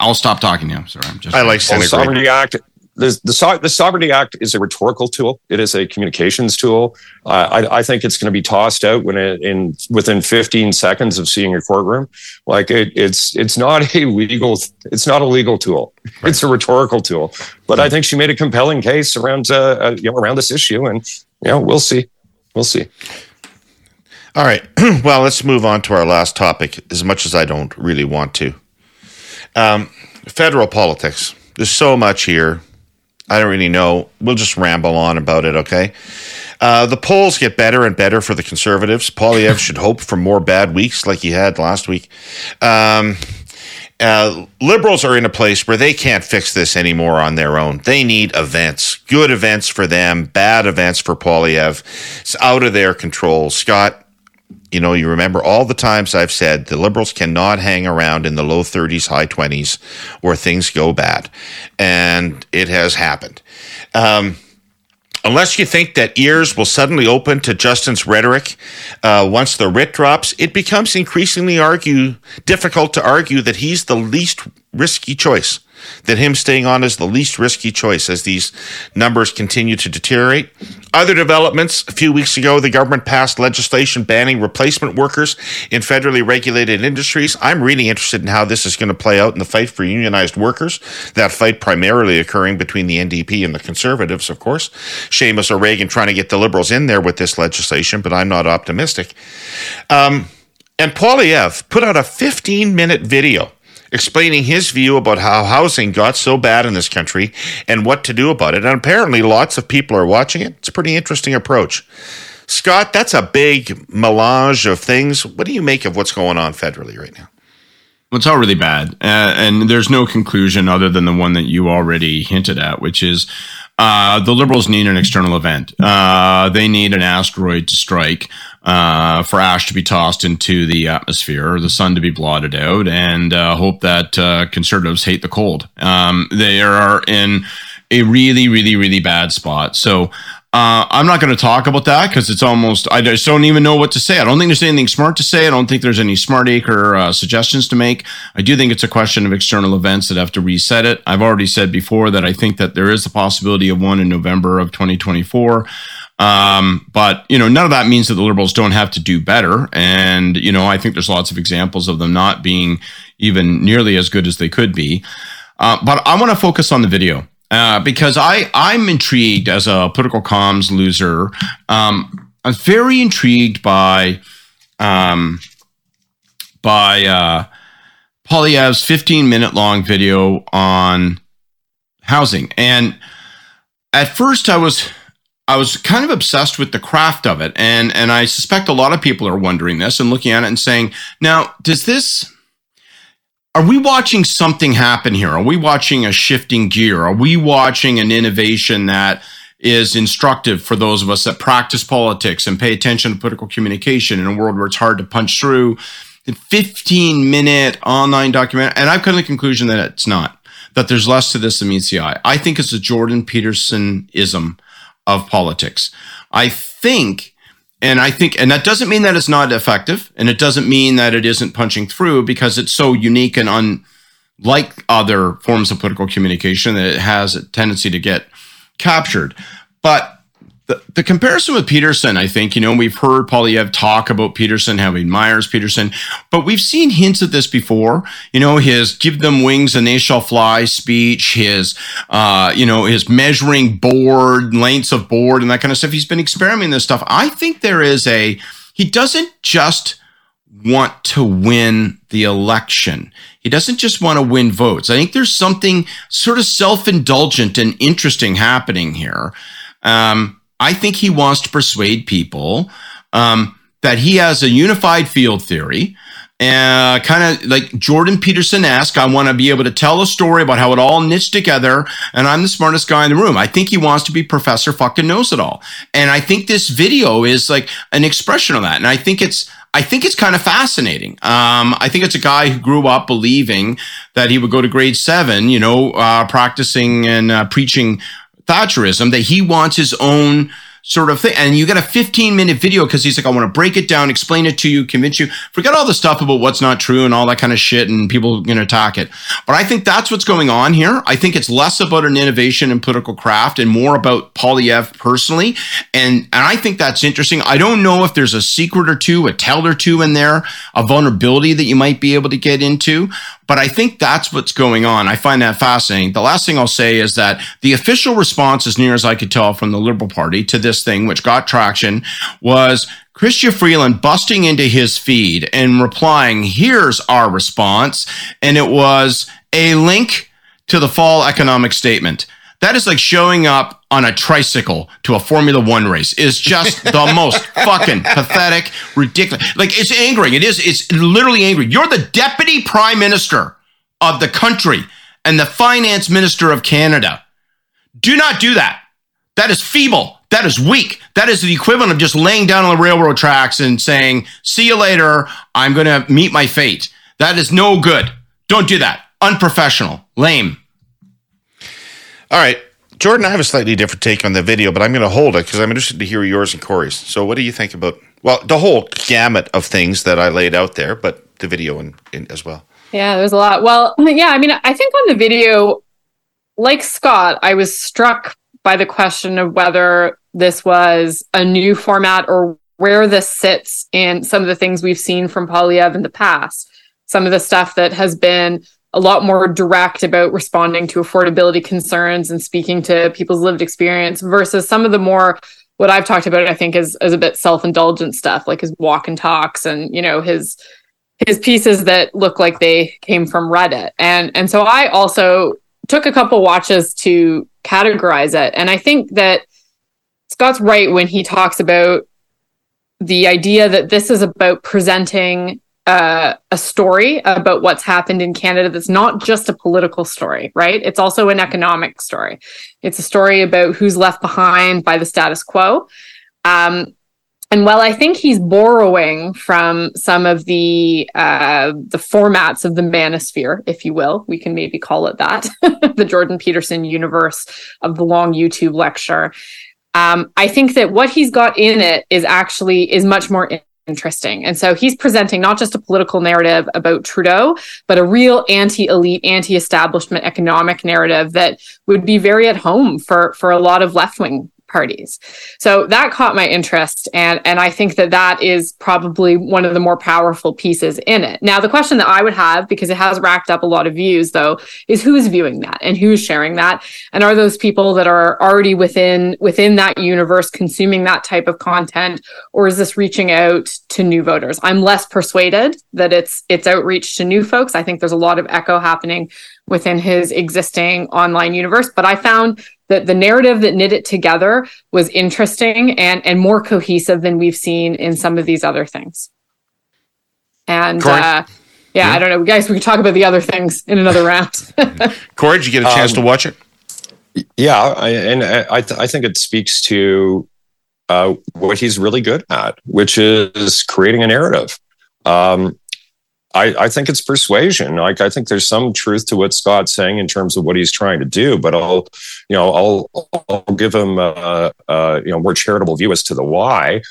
[0.00, 0.86] I'll stop talking now.
[0.86, 1.36] Sorry, I'm just.
[1.36, 2.56] I like well, Sovereignty Act.
[2.98, 5.40] The, the, so- the Sovereignty Act is a rhetorical tool.
[5.48, 6.96] It is a communications tool.
[7.24, 10.72] Uh, I, I, think it's going to be tossed out when it, in within 15
[10.72, 12.08] seconds of seeing a courtroom.
[12.46, 15.94] Like it, it's it's not a legal it's not a legal tool.
[16.22, 16.30] Right.
[16.30, 17.32] It's a rhetorical tool.
[17.68, 20.50] But I think she made a compelling case around uh, uh, you know around this
[20.50, 21.06] issue, and
[21.44, 22.08] you know we'll see,
[22.54, 22.86] we'll see.
[24.34, 24.66] All right.
[25.04, 26.80] well, let's move on to our last topic.
[26.90, 28.54] As much as I don't really want to,
[29.54, 29.86] um,
[30.26, 31.34] federal politics.
[31.54, 32.60] There's so much here.
[33.30, 34.08] I don't really know.
[34.20, 35.92] We'll just ramble on about it, okay?
[36.60, 39.10] Uh, the polls get better and better for the conservatives.
[39.10, 42.08] Poilievre should hope for more bad weeks like he had last week.
[42.60, 43.16] Um,
[44.00, 47.78] uh, liberals are in a place where they can't fix this anymore on their own.
[47.78, 51.82] They need events, good events for them, bad events for Poilievre.
[52.20, 53.50] It's out of their control.
[53.50, 54.07] Scott,
[54.70, 58.34] you know, you remember all the times I've said the liberals cannot hang around in
[58.34, 59.80] the low 30s, high 20s
[60.20, 61.30] where things go bad.
[61.78, 63.40] And it has happened.
[63.94, 64.36] Um,
[65.24, 68.56] unless you think that ears will suddenly open to Justin's rhetoric
[69.02, 73.96] uh, once the writ drops, it becomes increasingly argue difficult to argue that he's the
[73.96, 75.60] least risky choice
[76.04, 78.52] that him staying on is the least risky choice as these
[78.94, 80.50] numbers continue to deteriorate.
[80.94, 85.36] Other developments a few weeks ago, the government passed legislation banning replacement workers
[85.70, 87.36] in federally regulated industries.
[87.40, 89.84] I'm really interested in how this is going to play out in the fight for
[89.84, 90.80] unionized workers.
[91.14, 94.70] That fight primarily occurring between the NDP and the Conservatives, of course.
[95.10, 98.46] Seamus O'Regan trying to get the Liberals in there with this legislation, but I'm not
[98.46, 99.14] optimistic.
[99.90, 100.26] Um,
[100.78, 103.52] and Poilievre put out a 15 minute video
[103.92, 107.32] explaining his view about how housing got so bad in this country
[107.66, 108.64] and what to do about it.
[108.64, 110.54] And apparently, lots of people are watching it.
[110.58, 111.86] It's a pretty interesting approach.
[112.46, 115.24] Scott, that's a big melange of things.
[115.24, 117.28] What do you make of what's going on federally right now?
[118.10, 118.94] Well, it's all really bad.
[119.02, 123.02] Uh, and there's no conclusion other than the one that you already hinted at, which
[123.02, 123.26] is
[123.78, 125.72] uh, the liberals need an external event.
[125.78, 128.28] Uh, they need an asteroid to strike
[128.64, 132.88] uh, for ash to be tossed into the atmosphere the sun to be blotted out
[132.88, 135.68] and uh, hope that uh, conservatives hate the cold.
[135.78, 137.44] Um, they are in
[137.90, 139.76] a really, really, really bad spot.
[139.76, 140.10] So
[140.50, 143.62] uh, I'm not going to talk about that because it's almost, I just don't even
[143.62, 144.18] know what to say.
[144.18, 145.46] I don't think there's anything smart to say.
[145.46, 148.06] I don't think there's any smart acre uh, suggestions to make.
[148.34, 151.02] I do think it's a question of external events that have to reset it.
[151.06, 154.08] I've already said before that I think that there is a possibility of one in
[154.08, 155.66] November of 2024.
[156.18, 159.20] Um, but you know, none of that means that the liberals don't have to do
[159.20, 159.68] better.
[159.74, 162.80] And you know, I think there's lots of examples of them not being
[163.18, 165.04] even nearly as good as they could be.
[165.58, 169.66] Uh, but I want to focus on the video uh, because I I'm intrigued as
[169.66, 171.30] a political comms loser.
[171.68, 174.20] Um, I'm very intrigued by
[174.78, 175.40] um,
[176.62, 177.44] by uh,
[178.28, 181.20] Poilievre's 15 minute long video on
[182.02, 182.98] housing, and
[183.92, 184.90] at first I was
[185.48, 187.52] I was kind of obsessed with the craft of it.
[187.56, 190.46] And, and I suspect a lot of people are wondering this and looking at it
[190.46, 190.92] and saying,
[191.22, 192.30] now, does this,
[193.58, 195.30] are we watching something happen here?
[195.30, 197.02] Are we watching a shifting gear?
[197.02, 199.20] Are we watching an innovation that
[199.58, 204.20] is instructive for those of us that practice politics and pay attention to political communication
[204.20, 205.76] in a world where it's hard to punch through?
[206.24, 208.74] The 15 minute online document.
[208.76, 210.38] And I've come to the conclusion that it's not,
[210.74, 212.20] that there's less to this than meets the eye.
[212.24, 214.56] I think it's a Jordan Peterson ism
[215.04, 215.90] of politics.
[216.30, 217.34] I think,
[217.80, 220.96] and I think, and that doesn't mean that it's not effective, and it doesn't mean
[220.96, 223.48] that it isn't punching through because it's so unique and
[224.40, 228.26] unlike other forms of political communication that it has a tendency to get
[228.78, 229.34] captured.
[229.82, 230.17] But
[230.68, 234.76] the, the comparison with Peterson, I think, you know, we've heard Poilievre talk about Peterson,
[234.76, 235.90] how he admires Peterson,
[236.30, 238.04] but we've seen hints of this before.
[238.32, 241.74] You know, his give them wings and they shall fly speech, his,
[242.10, 245.90] uh, you know, his measuring board, lengths of board and that kind of stuff.
[245.90, 247.02] He's been experimenting this stuff.
[247.06, 248.38] I think there is a,
[248.74, 249.98] he doesn't just
[250.64, 253.10] want to win the election.
[253.40, 254.90] He doesn't just want to win votes.
[254.90, 259.32] I think there's something sort of self-indulgent and interesting happening here.
[259.82, 262.70] Um, I think he wants to persuade people
[263.12, 265.96] um, that he has a unified field theory.
[266.40, 270.06] Uh, kind of like Jordan Peterson asked, I want to be able to tell a
[270.06, 273.36] story about how it all knits together, and I'm the smartest guy in the room.
[273.36, 276.68] I think he wants to be Professor fucking knows it all, and I think this
[276.68, 278.76] video is like an expression of that.
[278.76, 281.14] And I think it's, I think it's kind of fascinating.
[281.22, 283.76] Um, I think it's a guy who grew up believing
[284.14, 288.00] that he would go to grade seven, you know, uh, practicing and uh, preaching
[288.48, 290.50] Thatcherism that he wants his own
[290.88, 291.34] sort of thing.
[291.36, 293.88] And you get a 15 minute video because he's like, I want to break it
[293.88, 295.26] down, explain it to you, convince you.
[295.52, 298.08] Forget all the stuff about what's not true and all that kind of shit and
[298.08, 299.10] people going to attack it.
[299.46, 301.02] But I think that's what's going on here.
[301.06, 305.56] I think it's less about an innovation in political craft and more about Poilievre personally.
[305.92, 307.42] And, and I think that's interesting.
[307.42, 310.44] I don't know if there's a secret or two, a tell or two in there,
[310.74, 313.10] a vulnerability that you might be able to get into.
[313.48, 315.08] But I think that's what's going on.
[315.08, 316.12] I find that fascinating.
[316.12, 319.32] The last thing I'll say is that the official response, as near as I could
[319.32, 322.04] tell from the Liberal Party to this thing, which got traction,
[322.42, 328.06] was Chrystia Freeland busting into his feed and replying, here's our response.
[328.42, 330.30] And it was a link
[330.68, 332.26] to the fall economic statement.
[332.60, 336.84] That is like showing up on a tricycle to a Formula One race is just
[336.92, 339.56] the most fucking pathetic, ridiculous.
[339.56, 340.34] Like it's angering.
[340.34, 340.64] It is.
[340.64, 341.66] It's literally angry.
[341.66, 343.56] You're the deputy prime minister
[344.00, 344.80] of the country
[345.24, 347.24] and the finance minister of Canada.
[347.98, 348.82] Do not do that.
[349.36, 350.18] That is feeble.
[350.30, 351.00] That is weak.
[351.14, 354.66] That is the equivalent of just laying down on the railroad tracks and saying, see
[354.66, 355.26] you later.
[355.54, 356.92] I'm going to meet my fate.
[357.18, 358.12] That is no good.
[358.48, 359.04] Don't do that.
[359.20, 360.04] Unprofessional.
[360.16, 360.58] Lame.
[362.30, 362.58] All right.
[362.98, 365.36] Jordan, I have a slightly different take on the video, but I'm going to hold
[365.36, 366.94] it because I'm interested to hear yours and Kory's.
[366.94, 370.54] So, what do you think about, well, the whole gamut of things that I laid
[370.54, 372.64] out there, but the video in, in, as well?
[372.92, 373.62] Yeah, there's a lot.
[373.62, 375.82] Well, yeah, I mean, I think on the video,
[376.56, 382.28] like Scott, I was struck by the question of whether this was a new format
[382.28, 386.08] or where this sits in some of the things we've seen from Poilievre in the
[386.08, 386.68] past.
[387.06, 388.64] Some of the stuff that has been
[388.98, 394.20] a lot more direct about responding to affordability concerns and speaking to people's lived experience
[394.20, 395.38] versus some of the more
[395.76, 399.06] what I've talked about, I think, is, is a bit self-indulgent stuff, like his walk
[399.06, 400.56] and talks and, you know, his
[401.26, 403.92] his pieces that look like they came from Reddit.
[404.00, 405.54] And and so I also
[405.86, 408.52] took a couple watches to categorize it.
[408.56, 409.42] And I think that
[410.28, 412.08] Scott's right when he talks about
[412.98, 418.68] the idea that this is about presenting uh, a story about what's happened in Canada
[418.68, 420.82] that's not just a political story, right?
[420.84, 422.40] It's also an economic story.
[422.82, 425.88] It's a story about who's left behind by the status quo.
[426.44, 426.94] Um,
[427.50, 432.82] and while I think he's borrowing from some of the uh, the formats of the
[432.82, 435.48] manosphere, if you will, we can maybe call it that,
[435.96, 437.46] the Jordan Peterson universe
[437.80, 439.32] of the long YouTube lecture.
[439.94, 443.50] Um, I think that what he's got in it is actually is much more
[443.88, 444.44] interesting.
[444.44, 449.24] And so he's presenting not just a political narrative about Trudeau, but a real anti-elite,
[449.24, 454.50] anti-establishment economic narrative that would be very at home for for a lot of left-wing
[454.68, 455.18] parties.
[455.58, 459.74] So that caught my interest and and I think that that is probably one of
[459.74, 461.42] the more powerful pieces in it.
[461.42, 463.94] Now the question that I would have because it has racked up a lot of
[463.94, 467.94] views though is who is viewing that and who's sharing that and are those people
[467.94, 472.20] that are already within within that universe consuming that type of content
[472.52, 474.60] or is this reaching out to new voters?
[474.62, 477.74] I'm less persuaded that it's it's outreach to new folks.
[477.74, 479.30] I think there's a lot of echo happening
[479.66, 481.90] within his existing online universe.
[481.94, 486.62] But I found that the narrative that knit it together was interesting and, and more
[486.62, 489.30] cohesive than we've seen in some of these other things.
[490.66, 491.46] And uh, yeah,
[491.94, 492.68] yeah, I don't know, guys.
[492.68, 494.72] We can talk about the other things in another round.
[495.36, 496.56] Kory, did you get a chance um, to watch it?
[497.56, 500.48] Yeah, I, and I, I think it speaks to
[501.08, 504.78] uh, what he's really good at, which is creating a narrative.
[505.24, 505.78] Um,
[506.58, 507.96] I, I, think it's persuasion.
[507.96, 510.90] Like I think there's some truth to what Scott's saying in terms of what he's
[510.90, 512.08] trying to do, but I'll,
[512.48, 516.34] you know, I'll, I'll give him a, a you know more charitable view as to
[516.34, 517.02] the why.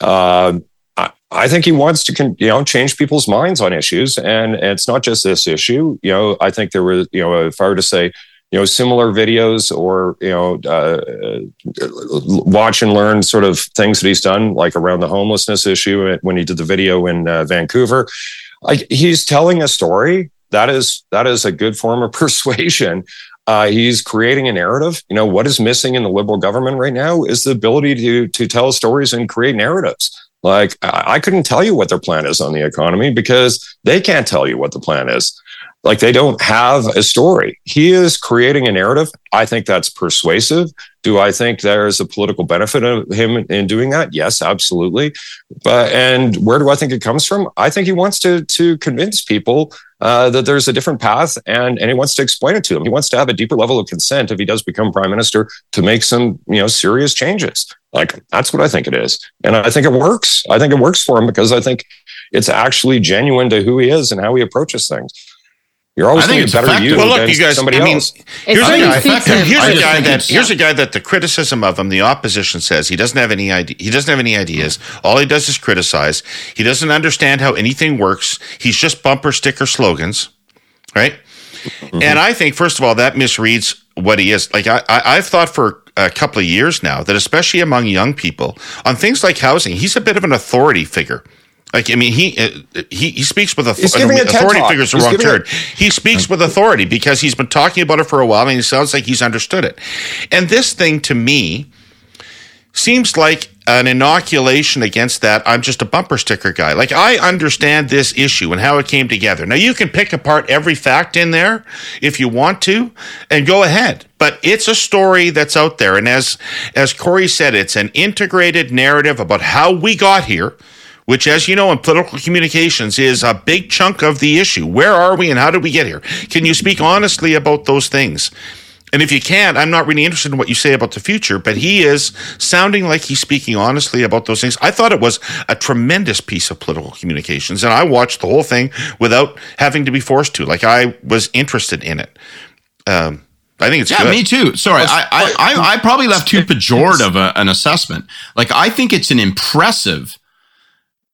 [0.00, 0.60] Uh,
[0.96, 4.54] I, I, think he wants to, con- you know, change people's minds on issues, and,
[4.54, 5.98] and it's not just this issue.
[6.02, 8.12] You know, I think there was, you know, if I were to say,
[8.52, 11.40] you know, similar videos or you know, uh,
[12.44, 16.36] watch and learn sort of things that he's done, like around the homelessness issue when
[16.36, 18.06] he did the video in uh, Vancouver
[18.62, 23.04] like he's telling a story that is that is a good form of persuasion
[23.48, 26.92] uh, he's creating a narrative you know what is missing in the liberal government right
[26.92, 31.44] now is the ability to to tell stories and create narratives like I, I couldn't
[31.44, 34.72] tell you what their plan is on the economy because they can't tell you what
[34.72, 35.40] the plan is
[35.84, 37.58] like they don't have a story.
[37.64, 39.10] He is creating a narrative.
[39.32, 40.70] I think that's persuasive.
[41.02, 44.14] Do I think there's a political benefit of him in doing that?
[44.14, 45.12] Yes, absolutely.
[45.64, 47.48] But and where do I think it comes from?
[47.56, 51.78] I think he wants to to convince people uh, that there's a different path, and
[51.78, 52.82] and he wants to explain it to them.
[52.82, 55.48] He wants to have a deeper level of consent if he does become prime minister
[55.72, 57.72] to make some you know serious changes.
[57.92, 60.44] Like that's what I think it is, and I think it works.
[60.50, 61.84] I think it works for him because I think
[62.32, 65.12] it's actually genuine to who he is and how he approaches things.
[65.96, 66.90] You're always I think going it's to be better effective.
[66.90, 67.56] you Well, look, than you guys.
[67.56, 68.14] somebody I mean, else.
[68.46, 69.00] here's a guy.
[69.00, 72.00] Here's I a just guy that here's a guy that the criticism of him, the
[72.00, 73.76] opposition says he doesn't have any idea.
[73.78, 74.78] He doesn't have any ideas.
[75.04, 76.22] All he does is criticize.
[76.56, 78.38] He doesn't understand how anything works.
[78.58, 80.30] He's just bumper sticker slogans,
[80.96, 81.12] right?
[81.62, 82.02] Mm-hmm.
[82.02, 84.52] And I think, first of all, that misreads what he is.
[84.54, 88.14] Like I, I, I've thought for a couple of years now that, especially among young
[88.14, 91.22] people, on things like housing, he's a bit of an authority figure.
[91.72, 94.14] Like I mean, he uh, he he speaks with He's authority.
[94.16, 94.70] giving a authority talk.
[94.70, 95.46] figure the He's wrong giving a-
[95.76, 98.62] He speaks with authority because he's been talking about it for a while, and it
[98.64, 99.78] sounds like he's understood it.
[100.30, 101.70] And this thing, to me,
[102.74, 105.42] seems like an inoculation against that.
[105.46, 106.72] I'm just a bumper sticker guy.
[106.72, 109.46] Like I understand this issue and how it came together.
[109.46, 111.64] Now you can pick apart every fact in there
[112.00, 112.90] if you want to,
[113.30, 114.04] and go ahead.
[114.18, 116.36] But it's a story that's out there, and as
[116.76, 120.54] as Kory said, it's an integrated narrative about how we got here.
[121.06, 124.66] Which, as you know, in political communications is a big chunk of the issue.
[124.66, 126.00] Where are we and how did we get here?
[126.30, 128.30] Can you speak honestly about those things?
[128.92, 131.38] And if you can't, I'm not really interested in what you say about the future,
[131.38, 134.58] but he is sounding like he's speaking honestly about those things.
[134.60, 138.42] I thought it was a tremendous piece of political communications, and I watched the whole
[138.42, 140.44] thing without having to be forced to.
[140.44, 142.18] Like I was interested in it.
[142.86, 143.22] Um,
[143.60, 144.10] I think it's Yeah, good.
[144.10, 144.56] me too.
[144.56, 148.04] Sorry, I, I, I, I probably left too pejorative a, an assessment.
[148.36, 150.18] Like, I think it's an impressive.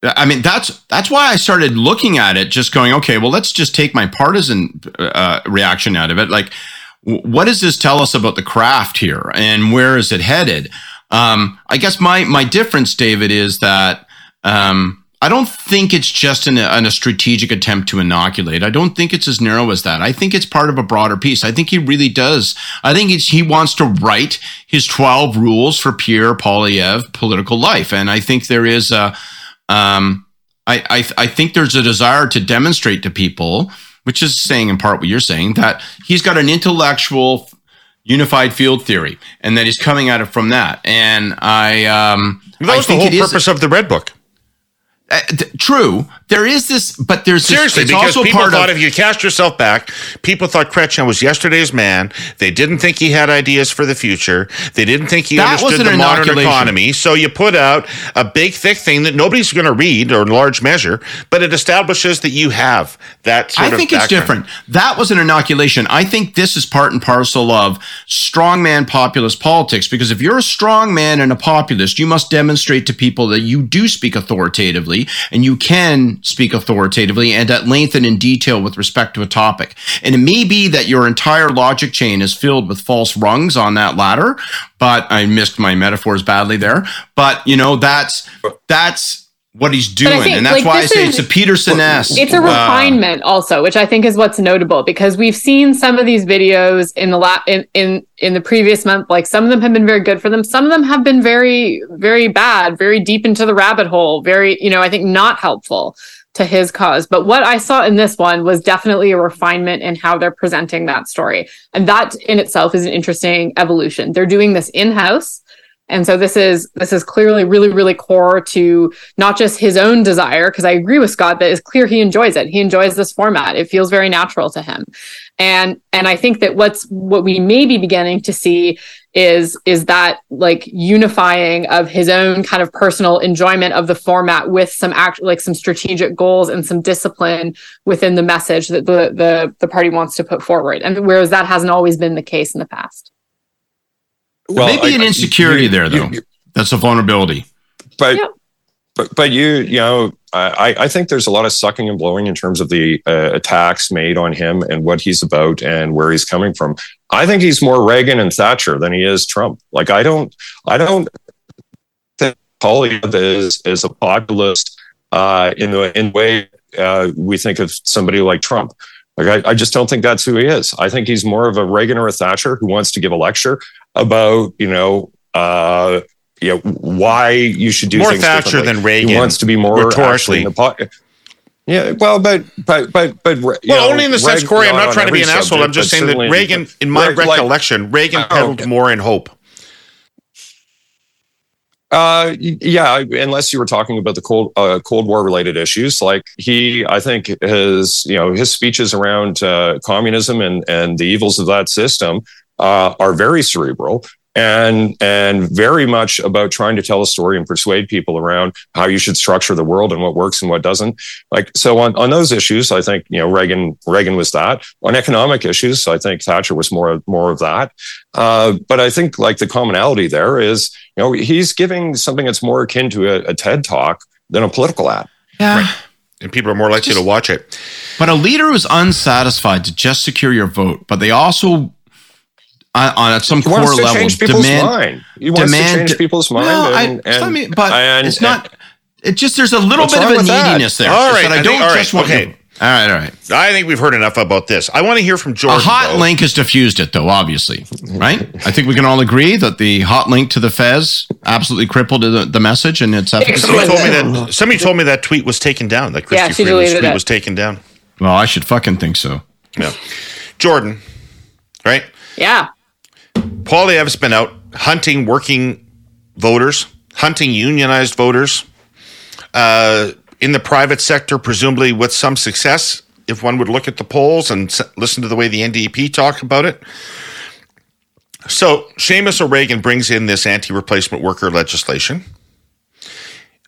[0.02, 3.50] I mean, that's that's why I started looking at it, just going, okay, well, let's
[3.50, 6.30] just take my partisan uh, reaction out of it.
[6.30, 6.52] Like,
[7.04, 10.70] w- what does this tell us about the craft here, and where is it headed?
[11.10, 14.06] Um, I guess my my difference, David, is that
[14.44, 18.62] um, I don't think it's just an, an, a strategic attempt to inoculate.
[18.62, 20.00] I don't think it's as narrow as that.
[20.00, 21.42] I think it's part of a broader piece.
[21.42, 22.54] I think he really does.
[22.84, 24.38] I think he wants to write
[24.68, 27.92] his 12 rules for Pierre Poilievre political life.
[27.92, 29.16] And I think there is a,
[29.68, 30.26] um,
[30.66, 33.70] I, I, I think there's a desire to demonstrate to people,
[34.04, 37.48] which is saying in part what you're saying, that he's got an intellectual
[38.04, 40.80] unified field theory and that he's coming at it from that.
[40.84, 44.12] And I, um, that I was the whole it is- purpose of the Red Book.
[45.10, 46.06] Uh, th- true.
[46.28, 48.82] There is this, but there's this, Seriously, it's because also people part thought of, if
[48.82, 49.90] you cast yourself back,
[50.20, 52.12] people thought Chrétien was yesterday's man.
[52.36, 54.48] They didn't think he had ideas for the future.
[54.74, 56.92] They didn't think he understood the modern economy.
[56.92, 60.28] So you put out a big, thick thing that nobody's going to read or in
[60.28, 61.00] large measure,
[61.30, 64.44] but it establishes that you have that sort I think it's different.
[64.68, 65.86] That was an inoculation.
[65.86, 70.42] I think this is part and parcel of strongman populist politics because if you're a
[70.42, 74.97] strongman and a populist, you must demonstrate to people that you do speak authoritatively
[75.30, 79.26] and you can speak authoritatively and at length and in detail with respect to a
[79.26, 79.74] topic.
[80.02, 83.74] And it may be that your entire logic chain is filled with false rungs on
[83.74, 84.38] that ladder,
[84.78, 86.86] but I missed my metaphors badly there.
[87.14, 88.28] But you know, that's
[88.66, 89.27] that's
[89.58, 90.22] what he's doing.
[90.22, 92.16] think, and that's like, why I say is- it's a Peterson-esque.
[92.16, 95.98] It's a uh, refinement also, which I think is what's notable because we've seen some
[95.98, 99.10] of these videos in the la- in, in in the previous month.
[99.10, 100.44] Like some of them have been very good for them.
[100.44, 104.56] Some of them have been very, very bad, very deep into the rabbit hole, very,
[104.60, 105.96] you know, I think not helpful
[106.34, 107.06] to his cause.
[107.06, 110.86] But what I saw in this one was definitely a refinement in how they're presenting
[110.86, 111.48] that story.
[111.74, 114.12] And that in itself is an interesting evolution.
[114.12, 115.42] They're doing this in-house.
[115.88, 120.02] And so this is this is clearly really really core to not just his own
[120.02, 122.48] desire because I agree with Scott that it's clear he enjoys it.
[122.48, 123.56] He enjoys this format.
[123.56, 124.84] It feels very natural to him.
[125.38, 128.78] And and I think that what's what we may be beginning to see
[129.14, 134.50] is is that like unifying of his own kind of personal enjoyment of the format
[134.50, 137.54] with some act like some strategic goals and some discipline
[137.86, 140.82] within the message that the the the party wants to put forward.
[140.82, 143.12] And whereas that hasn't always been the case in the past.
[144.48, 146.08] Well, Maybe I- an insecurity you- there, you- though.
[146.10, 146.22] you-
[146.54, 147.44] That's a vulnerability.
[147.98, 148.24] but Yeah.
[148.96, 152.26] but but you you know I I think there's a lot of sucking and blowing
[152.26, 156.10] in terms of the uh, attacks made on him and what he's about and where
[156.10, 156.76] he's coming from.
[157.10, 159.60] I think he's more Reagan and Thatcher than he is Trump.
[159.72, 160.34] Like I don't
[160.66, 161.08] I don't
[162.18, 164.78] think Poilievre is is a populist
[165.12, 168.72] uh, in the in the way uh, we think of somebody like Trump.
[169.16, 170.74] Like I, I just don't think that's who he is.
[170.78, 173.16] I think he's more of a Reagan or a Thatcher who wants to give a
[173.16, 173.58] lecture
[173.94, 176.00] about you know uh,
[176.40, 179.08] you know why you should do More things Thatcher than Reagan.
[179.08, 180.38] He wants to be more rhetorically.
[180.38, 180.76] in the po-
[181.66, 184.76] yeah, well, but but but but you Well, know, only in the sense, Kory, I'm
[184.76, 185.62] not on trying to be an every asshole.
[185.62, 189.28] I'm just saying that Reagan, in my like- recollection, Reagan peddled more in hope.
[191.90, 196.22] Uh, yeah, unless you were talking about the cold uh, Cold War related issues, like
[196.36, 201.38] he, I think his, you know, his speeches around uh, communism and and the evils
[201.38, 202.20] of that system
[202.58, 204.04] uh, are very cerebral.
[204.34, 208.86] and and very much about trying to tell a story and persuade people around how
[208.86, 210.94] you should structure the world and what works and what doesn't.
[211.32, 214.62] Like so on on those issues, I think you know Reagan Reagan was that.
[214.82, 217.72] On economic issues, I think Thatcher was more more of that.
[218.14, 222.42] Uh, but I think like the commonality there is you know he's giving something that's
[222.42, 225.08] more akin to a, a TED talk than a political ad.
[225.40, 225.60] Yeah.
[225.62, 225.74] Right.
[226.20, 227.58] And people are more likely Just- to watch it.
[227.98, 231.72] But a leader who's unsatisfied to just secure your vote, but they also,
[232.96, 234.66] on at some He wants core to level, change people's demand.
[234.66, 235.04] mind.
[235.18, 236.46] He wants to demand- change people's mind.
[236.46, 238.54] Well, I- and, and, I mean, but and- it's not.
[239.02, 240.46] It just there's a little bit of a with that?
[240.52, 240.90] neediness there.
[240.90, 242.10] All It's that I I don't think- just right, want.
[242.10, 242.34] okay.
[242.60, 243.14] All right, all right.
[243.30, 244.68] I think we've heard enough about this.
[244.74, 245.60] I want to hear from Jordan.
[245.60, 245.98] A hot though.
[246.00, 247.08] link has diffused it, though.
[247.08, 248.20] Obviously, right?
[248.44, 252.02] I think we can all agree that the hot link to the Fez absolutely crippled
[252.02, 253.46] the, the message and its efficacy.
[253.46, 254.34] Somebody told me that.
[254.34, 255.92] Somebody told me that tweet was taken down.
[255.92, 256.94] That Christy Yeah, she Freeland's deleted tweet it.
[256.94, 257.60] was taken down.
[258.00, 259.22] Well, I should fucking think so.
[259.56, 259.72] Yeah,
[260.40, 260.80] Jordan,
[261.64, 261.84] right?
[262.16, 262.48] Yeah.
[263.44, 265.66] Poilievre's been out hunting working
[266.16, 268.44] voters, hunting unionized voters
[269.34, 272.82] uh, in the private sector, presumably with some success.
[273.06, 276.22] If one would look at the polls and listen to the way the NDP talk
[276.22, 276.62] about it.
[278.26, 282.04] So Seamus O'Regan brings in this anti-replacement worker legislation.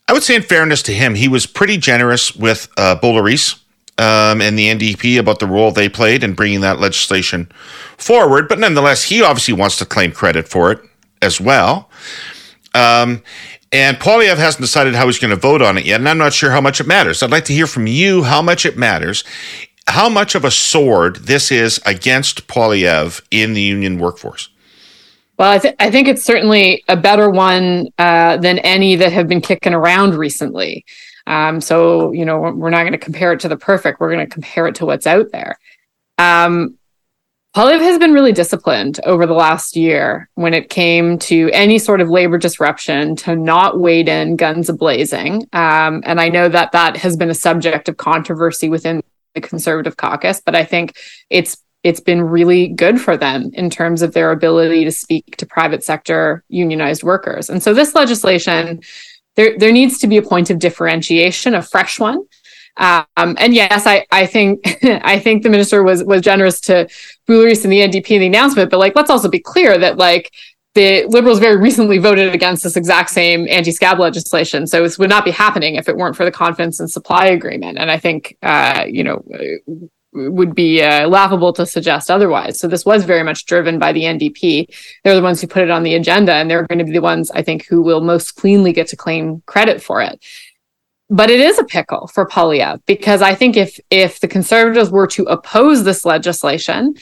[0.09, 2.97] I would say, in fairness to him, he was pretty generous with uh,
[4.01, 7.51] um, and the NDP about the role they played in bringing that legislation
[7.99, 8.49] forward.
[8.49, 10.81] But nonetheless, he obviously wants to claim credit for it
[11.21, 11.91] as well.
[12.75, 13.23] Um,
[13.73, 16.33] and Poilievre hasn't decided how he's going to vote on it yet, and I'm not
[16.33, 17.23] sure how much it matters.
[17.23, 19.23] I'd like to hear from you how much it matters,
[19.87, 24.49] how much of a sword this is against Poilievre in the union workforce.
[25.39, 29.29] Well, I, th- I think it's certainly a better one uh, than any that have
[29.29, 30.85] been kicking around recently.
[31.27, 34.01] Um, so, you know, we're, not going to compare it to the perfect.
[34.01, 35.59] We're going to compare it to what's out there.
[36.19, 36.79] Um,
[37.55, 42.09] has been really disciplined over the last year when it came to any sort of
[42.09, 45.53] labor disruption to not wade in guns ablazing.
[45.55, 49.03] Um, and I know that that has been a subject of controversy within
[49.35, 50.97] the Conservative caucus, but I think
[51.29, 55.47] it's it's been really good for them in terms of their ability to speak to
[55.47, 57.49] private sector unionized workers.
[57.49, 58.83] And so this legislation,
[59.37, 62.25] there there needs to be a point of differentiation, a fresh one.
[62.77, 66.89] Um, and yes, I, I think I think the minister was was generous to
[67.29, 70.33] Boulerice and the NDP in the announcement, but like let's also be clear that like
[70.75, 75.25] the Liberals very recently voted against this exact same anti-scab legislation, so this would not
[75.25, 77.77] be happening if it weren't for the confidence and supply agreement.
[77.77, 79.23] And I think uh, you know
[80.13, 82.59] would be uh, laughable to suggest otherwise.
[82.59, 84.67] So this was very much driven by the NDP.
[85.05, 87.01] They're the ones who put it on the agenda, and they're going to be the
[87.01, 90.23] ones I think who will most cleanly get to claim credit for it.
[91.09, 95.09] But it is a pickle for Poilievre because I think if if the Conservatives were
[95.09, 96.95] to oppose this legislation,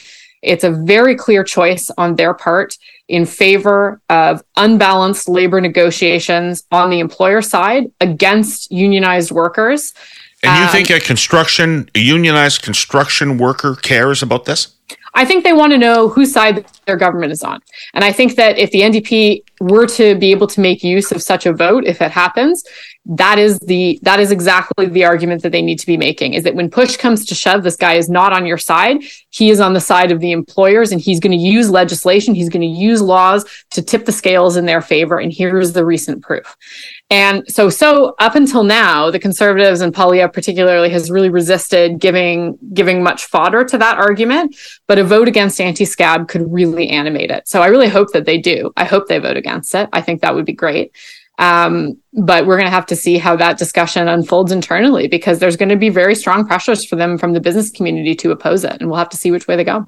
[0.43, 2.79] it's a very clear choice on their part
[3.09, 9.95] in favor of unbalanced labor negotiations on the employer side against unionized workers.
[10.43, 14.69] And you Um, think a construction, a unionized construction worker cares about this?
[15.15, 17.61] I think they want to know whose side their government is on.
[17.95, 21.23] And I think that if the NDP were to be able to make use of
[21.23, 22.63] such a vote, if it happens,
[23.07, 26.45] that is the that is exactly the argument that they need to be making is
[26.45, 29.03] that when push comes to shove this guy is not on your side.
[29.31, 32.51] He is on the side of the employers and he's going to use legislation he's
[32.51, 36.23] going to use laws to tip the scales in their favor and here's the recent
[36.23, 36.55] proof.
[37.09, 42.59] And so so up until now the conservatives and Poilievre particularly has really resisted giving
[42.75, 44.55] giving much fodder to that argument
[44.87, 47.49] but a vote against anti-scab could really animate it.
[47.49, 48.71] So i really hope that they do.
[48.77, 49.89] I hope they vote against it.
[49.95, 50.93] I think that would be great
[51.39, 55.57] um, but we're going to have to see how that discussion unfolds internally because there's
[55.57, 58.77] going to be very strong pressures for them from the business community to oppose it,
[58.81, 59.87] and we'll have to see which way they go.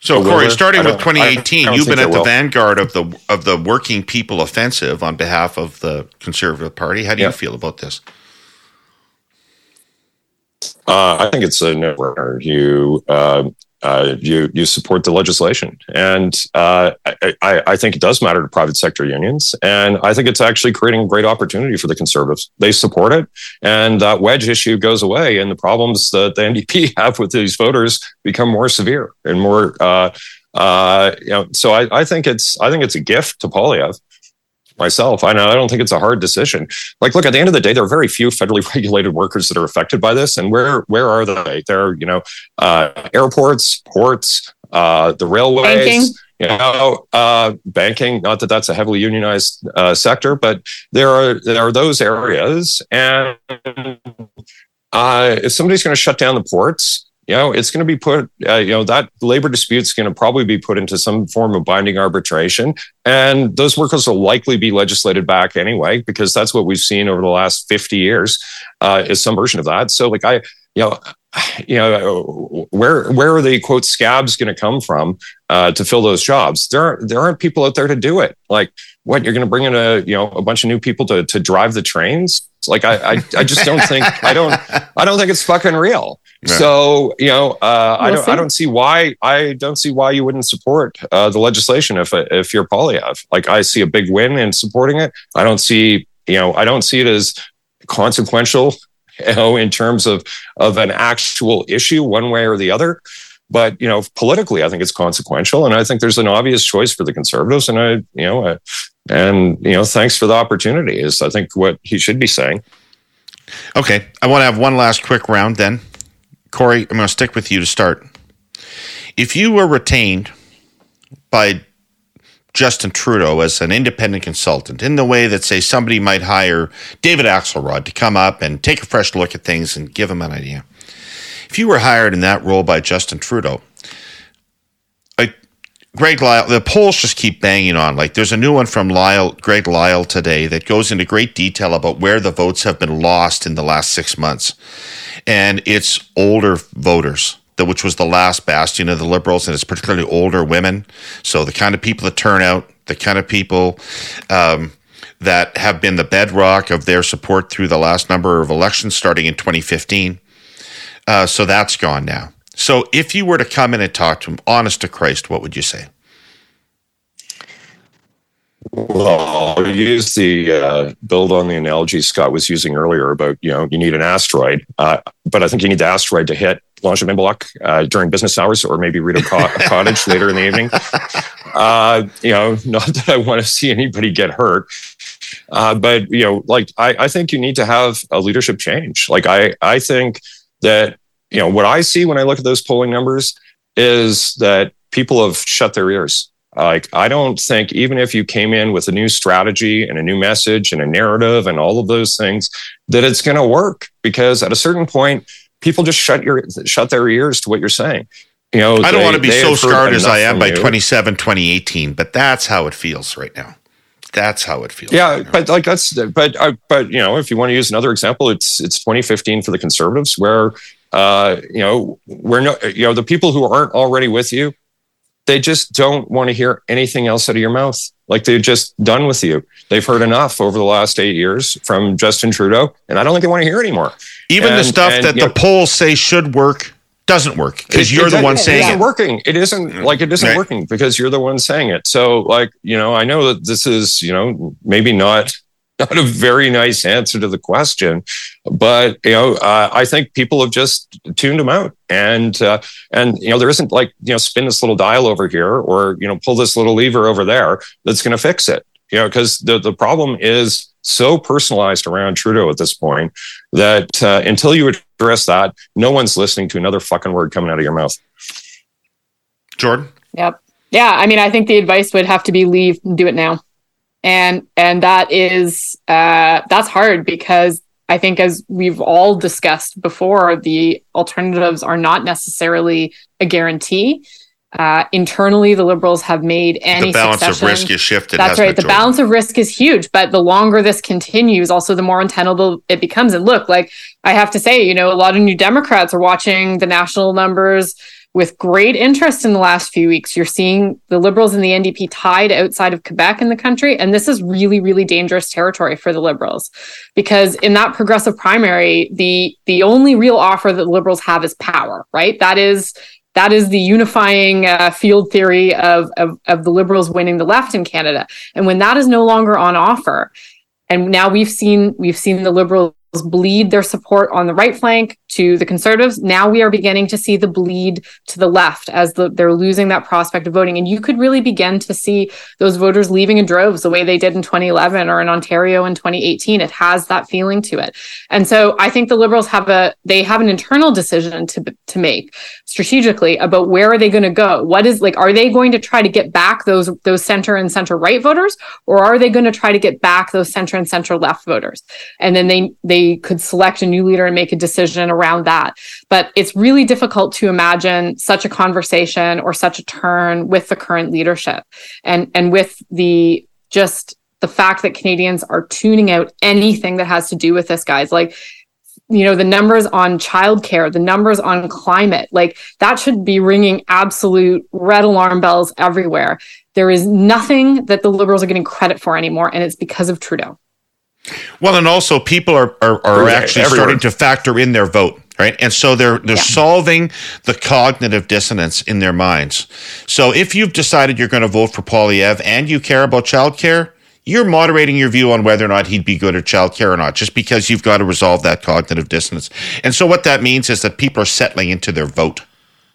[0.00, 2.24] So, Will Kory, starting with don't- I- 2018, I you've been at the will.
[2.24, 7.04] vanguard of the of the working people offensive on behalf of the Conservative Party.
[7.04, 8.00] How do you feel about this?
[10.86, 12.42] Uh, I think it's a no-brainer.
[12.42, 13.50] You uh,
[13.82, 16.92] uh, you you support the legislation, and uh,
[17.42, 20.72] I, I, think it does matter to private sector unions, and I think it's actually
[20.72, 22.50] creating a great opportunity for the conservatives.
[22.58, 23.26] They support it,
[23.62, 27.56] and that wedge issue goes away, and the problems that the NDP have with these
[27.56, 29.74] voters become more severe and more.
[29.80, 30.10] Uh,
[30.52, 33.98] uh, you know, so I, I think it's I think it's a gift to Poilievre
[34.80, 35.22] myself.
[35.22, 36.66] I I don't think it's a hard decision.
[37.00, 39.48] Like, look, at the end of the day, there are very few federally regulated workers
[39.48, 40.36] that are affected by this.
[40.36, 41.62] And where where are they?
[41.66, 42.22] They're, you know,
[42.58, 45.64] uh, airports, ports, uh, the railways.
[45.64, 46.14] Banking.
[46.40, 48.22] You know, uh, banking.
[48.22, 52.80] Not that that's a heavily unionized uh, sector, but there are there are those areas.
[52.90, 53.36] And
[54.90, 57.98] uh, if somebody's going to shut down the ports, you know, it's going to be
[57.98, 61.26] put, uh, you know, that labor dispute is going to probably be put into some
[61.28, 62.74] form of binding arbitration.
[63.04, 67.20] And those workers will likely be legislated back anyway, because that's what we've seen over
[67.20, 68.42] the last 50 years
[68.80, 69.90] uh, is some version of that.
[69.90, 70.42] So, like, I,
[70.74, 70.98] you know,
[71.68, 75.18] you know, where where are the quote scabs going to come from
[75.48, 76.68] uh, to fill those jobs?
[76.68, 78.36] There aren't there aren't people out there to do it.
[78.48, 78.72] Like,
[79.04, 81.24] what you're going to bring in a you know a bunch of new people to
[81.24, 82.48] to drive the trains?
[82.66, 84.54] Like, I I, I just don't think I don't
[84.96, 86.20] I don't think it's fucking real.
[86.42, 86.58] Right.
[86.58, 88.32] So you know, uh, we'll I don't see.
[88.32, 92.10] I don't see why I don't see why you wouldn't support uh, the legislation if
[92.12, 93.24] if you're Poilievre.
[93.30, 95.12] Like, I see a big win in supporting it.
[95.34, 97.34] I don't see you know I don't see it as
[97.86, 98.74] consequential
[99.26, 100.24] you know, in terms of
[100.56, 103.00] of an actual issue, one way or the other.
[103.50, 106.94] But you know, politically, I think it's consequential, and I think there's an obvious choice
[106.94, 107.68] for the conservatives.
[107.68, 108.58] And I, you know, uh,
[109.08, 112.62] and you know, thanks for the opportunity is I think what he should be saying.
[113.76, 115.56] Okay, I want to have one last quick round.
[115.56, 115.80] Then,
[116.52, 118.06] Kory, I'm going to stick with you to start.
[119.16, 120.30] If you were retained
[121.30, 121.64] by
[122.52, 126.70] Justin Trudeau as an independent consultant in the way that, say, somebody might hire
[127.02, 130.22] David Axelrod to come up and take a fresh look at things and give him
[130.22, 130.64] an idea.
[131.48, 133.60] If you were hired in that role by Justin Trudeau,
[135.18, 135.36] like
[135.96, 137.96] Greg Lyle, the polls just keep banging on.
[137.96, 141.74] Like there's a new one from Lyle, Greg Lyle today that goes into great detail
[141.74, 144.54] about where the votes have been lost in the last six months.
[145.26, 150.08] And it's older voters which was the last bastion of the liberals, and it's particularly
[150.08, 150.86] older women.
[151.22, 153.78] So the kind of people that turn out, the kind of people
[154.28, 154.72] um,
[155.20, 159.26] that have been the bedrock of their support through the last number of elections, starting
[159.26, 160.18] in 2015.
[161.06, 162.32] Uh, so that's gone now.
[162.54, 165.42] So if you were to come in and talk to him, honest to Christ, what
[165.42, 165.86] would you say?
[168.72, 173.50] Well, I'll use the uh, build on the analogy Scott was using earlier about you
[173.50, 176.62] know you need an asteroid, uh, but I think you need the asteroid to hit
[176.82, 179.22] Langevin Block uh, during business hours, or maybe Rideau
[179.68, 180.70] Cottage later in the evening.
[181.54, 184.68] Uh, you know, not that I want to see anybody get hurt,
[185.50, 189.08] uh, but you know, like I, I think you need to have a leadership change.
[189.08, 190.20] Like I, I think
[190.62, 190.98] that
[191.30, 193.34] you know what I see when I look at those polling numbers
[193.76, 196.30] is that people have shut their ears.
[196.56, 200.02] Like I don't think even if you came in with a new strategy and a
[200.02, 202.50] new message and a narrative and all of those things,
[202.88, 205.30] that it's going to work because at a certain point
[205.60, 208.08] people just shut your shut their ears to what you're saying.
[208.52, 211.14] You know, I don't they, want to be so scarred as I am by 27,
[211.14, 213.54] 2018, but that's how it feels right now.
[214.12, 214.92] That's how it feels.
[214.92, 217.70] Yeah, right but like that's but uh, but you know, if you want to use
[217.70, 220.52] another example, it's it's 2015 for the conservatives, where
[220.92, 224.52] uh, you know we're no, you know the people who aren't already with you,
[225.26, 227.78] they just don't want to hear anything else out of your mouth.
[228.08, 229.46] Like they're just done with you.
[229.68, 233.22] They've heard enough over the last eight years from Justin Trudeau, and I don't think
[233.22, 233.92] they want to hear anymore.
[234.28, 236.74] Even and, the stuff and, that the know, polls say should work
[237.06, 238.80] doesn't work because you're the one saying it isn't it.
[238.80, 239.22] working.
[239.26, 239.84] It isn't mm.
[239.84, 240.36] like it isn't right.
[240.36, 241.86] working because you're the one saying it.
[241.86, 245.32] So like you know, I know that this is you know maybe not
[245.80, 248.04] not a very nice answer to the question,
[248.44, 252.60] but you know uh, I think people have just tuned them out, and uh,
[252.92, 255.96] and you know there isn't like you know spin this little dial over here or
[256.00, 258.66] you know pull this little lever over there that's going to fix it.
[258.92, 263.12] You know because the the problem is so personalized around Trudeau at this point
[263.52, 267.58] that uh, until you address that, no one's listening to another fucking word coming out
[267.58, 267.96] of your mouth.
[269.56, 269.88] Jordan?
[270.14, 270.40] Yep.
[270.70, 270.92] Yeah.
[270.96, 273.40] I mean, I think the advice would have to be leave and do it now.
[274.02, 280.36] And, and that is, uh, that's hard because I think as we've all discussed before,
[280.36, 284.06] the alternatives are not necessarily a guarantee.
[284.52, 287.46] Uh, internally, the liberals have made any the balance succession.
[287.46, 288.18] of risk is shifted.
[288.18, 288.56] That's right.
[288.56, 292.62] The balance of risk is huge, but the longer this continues, also the more untenable
[292.68, 293.14] it becomes.
[293.14, 293.70] And look, like
[294.02, 297.12] I have to say, you know, a lot of new Democrats are watching the national
[297.12, 297.76] numbers
[298.12, 300.16] with great interest in the last few weeks.
[300.16, 303.78] You're seeing the Liberals and the NDP tied outside of Quebec in the country.
[303.78, 306.50] And this is really, really dangerous territory for the Liberals.
[306.96, 311.34] Because in that progressive primary, the the only real offer that the Liberals have is
[311.34, 312.18] power, right?
[312.18, 312.74] That is
[313.14, 317.56] that is the unifying uh, field theory of, of, of the liberals winning the left
[317.56, 318.06] in Canada.
[318.36, 320.12] And when that is no longer on offer,
[320.68, 324.98] and now we've seen we've seen the liberals bleed their support on the right flank
[325.08, 325.98] to the conservatives.
[325.98, 329.68] Now we are beginning to see the bleed to the left as the, they're losing
[329.68, 330.58] that prospect of voting.
[330.58, 333.98] And you could really begin to see those voters leaving in droves the way they
[333.98, 336.40] did in 2011 or in Ontario in 2018.
[336.40, 337.76] It has that feeling to it.
[338.10, 341.78] And so I think the Liberals have a, they have an internal decision to, to
[341.78, 344.42] make strategically about where are they going to go?
[344.42, 347.50] What is like, are they going to try to get back those, those center and
[347.50, 348.36] center right voters?
[348.66, 351.62] Or are they going to try to get back those center and center left voters?
[352.00, 355.26] And then they, they they could select a new leader and make a decision around
[355.26, 355.56] that.
[355.88, 360.56] But it's really difficult to imagine such a conversation or such a turn with the
[360.56, 361.44] current leadership
[361.84, 367.08] and and with the just the fact that Canadians are tuning out anything that has
[367.08, 367.90] to do with this, guys.
[367.92, 368.14] Like
[368.88, 373.62] you know the numbers on childcare the numbers on climate like that should be ringing
[373.68, 376.18] absolute red alarm bells everywhere
[376.54, 380.00] there is nothing that the liberals are getting credit for anymore and it's because of
[380.00, 380.36] trudeau
[381.40, 383.64] well and also people are are, are actually everywhere.
[383.64, 386.22] starting to factor in their vote right and so they're they're yeah.
[386.22, 386.90] solving
[387.24, 389.46] the cognitive dissonance in their minds
[389.86, 393.72] so if you've decided you're going to vote for Poilievre and you care about childcare
[394.04, 396.94] you're moderating your view on whether or not he'd be good at childcare or not,
[396.94, 399.30] just because you've got to resolve that cognitive dissonance.
[399.62, 402.22] And so what that means is that people are settling into their vote.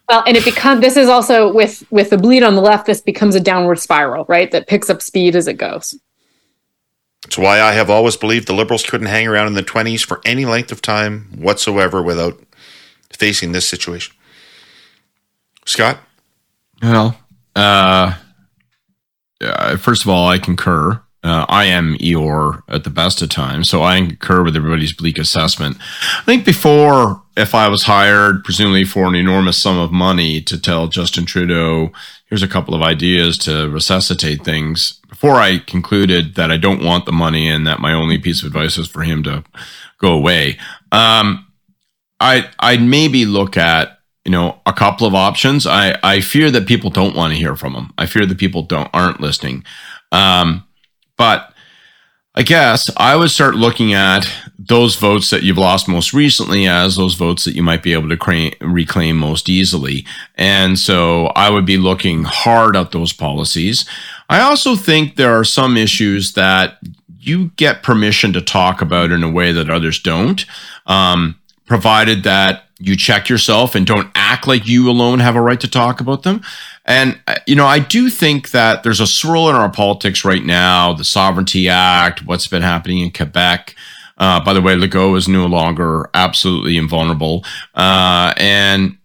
[0.07, 3.01] Well, and it becomes this is also with with the bleed on the left, this
[3.01, 4.51] becomes a downward spiral, right?
[4.51, 5.99] That picks up speed as it goes.
[7.25, 10.21] That's why I have always believed the liberals couldn't hang around in the 20s for
[10.25, 12.39] any length of time whatsoever without
[13.11, 14.15] facing this situation.
[15.65, 15.97] Scott?
[16.83, 17.17] Well,
[17.55, 18.13] uh,
[19.77, 21.01] first of all, I concur.
[21.23, 25.17] Uh, I am Eeyore at the best of times, so I concur with everybody's bleak
[25.17, 25.77] assessment.
[26.19, 30.61] I think before, if I was hired, presumably for an enormous sum of money, to
[30.61, 31.91] tell Justin Trudeau,
[32.29, 37.07] here's a couple of ideas to resuscitate things, before I concluded that I don't want
[37.07, 39.43] the money and that my only piece of advice is for him to
[39.97, 40.59] go away,
[40.91, 41.47] um,
[42.19, 45.65] I I'd maybe look at you know a couple of options.
[45.65, 47.91] I I fear that people don't want to hear from him.
[47.97, 49.63] I fear that people don't aren't listening.
[50.11, 50.63] Um,
[51.17, 51.55] but
[52.37, 56.97] I guess I would start looking at those votes that you've lost most recently as
[56.97, 60.05] those votes that you might be able to cra- reclaim most easily.
[60.35, 63.89] And so I would be looking hard at those policies.
[64.29, 66.79] I also think there are some issues that
[67.19, 70.45] you get permission to talk about in a way that others don't,
[70.85, 71.35] um,
[71.65, 75.67] provided that you check yourself and don't act like you alone have a right to
[75.67, 76.41] talk about them.
[76.85, 80.43] And, uh, you know, I do think that there's a swirl in our politics right
[80.43, 83.75] now the Sovereignty Act, what's been happening in Quebec.
[84.17, 87.43] Uh, by the way, Legault is no longer absolutely invulnerable.
[87.73, 88.97] Uh, and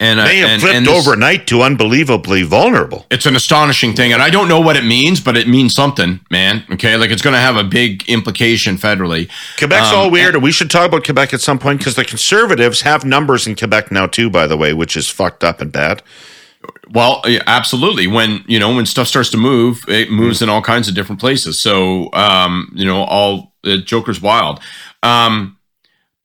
[0.00, 3.06] and, uh, they have and, flipped and this, overnight to unbelievably vulnerable.
[3.10, 6.20] It's an astonishing thing, and I don't know what it means, but it means something,
[6.30, 6.64] man.
[6.72, 9.28] Okay, like it's going to have a big implication federally.
[9.56, 12.04] Quebec's um, all weird, and we should talk about Quebec at some point because the
[12.04, 14.30] Conservatives have numbers in Quebec now too.
[14.30, 16.02] By the way, which is fucked up and bad.
[16.90, 18.06] Well, absolutely.
[18.06, 20.42] When you know when stuff starts to move, it moves mm.
[20.42, 21.60] in all kinds of different places.
[21.60, 24.60] So um, you know, all uh, Joker's wild.
[25.02, 25.57] Um,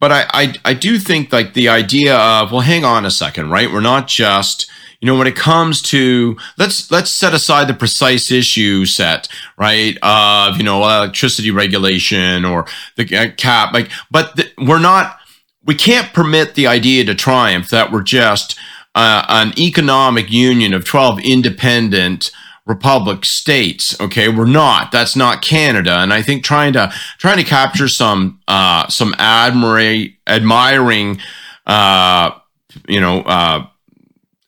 [0.03, 3.51] but I, I I do think like the idea of well, hang on a second,
[3.51, 3.71] right?
[3.71, 4.69] We're not just
[4.99, 9.97] you know when it comes to let's let's set aside the precise issue set right
[10.03, 12.65] of you know electricity regulation or
[12.97, 15.19] the uh, cap like but we're not
[15.63, 18.59] we can't permit the idea to triumph that we're just
[18.95, 22.29] uh, an economic union of 12 independent
[22.65, 24.29] republic states okay?
[24.29, 24.91] We're not.
[24.91, 25.97] That's not canada.
[25.97, 31.19] And i think trying to trying to capture some uh some admiring admiring
[31.67, 32.31] uh
[32.87, 33.67] you know uh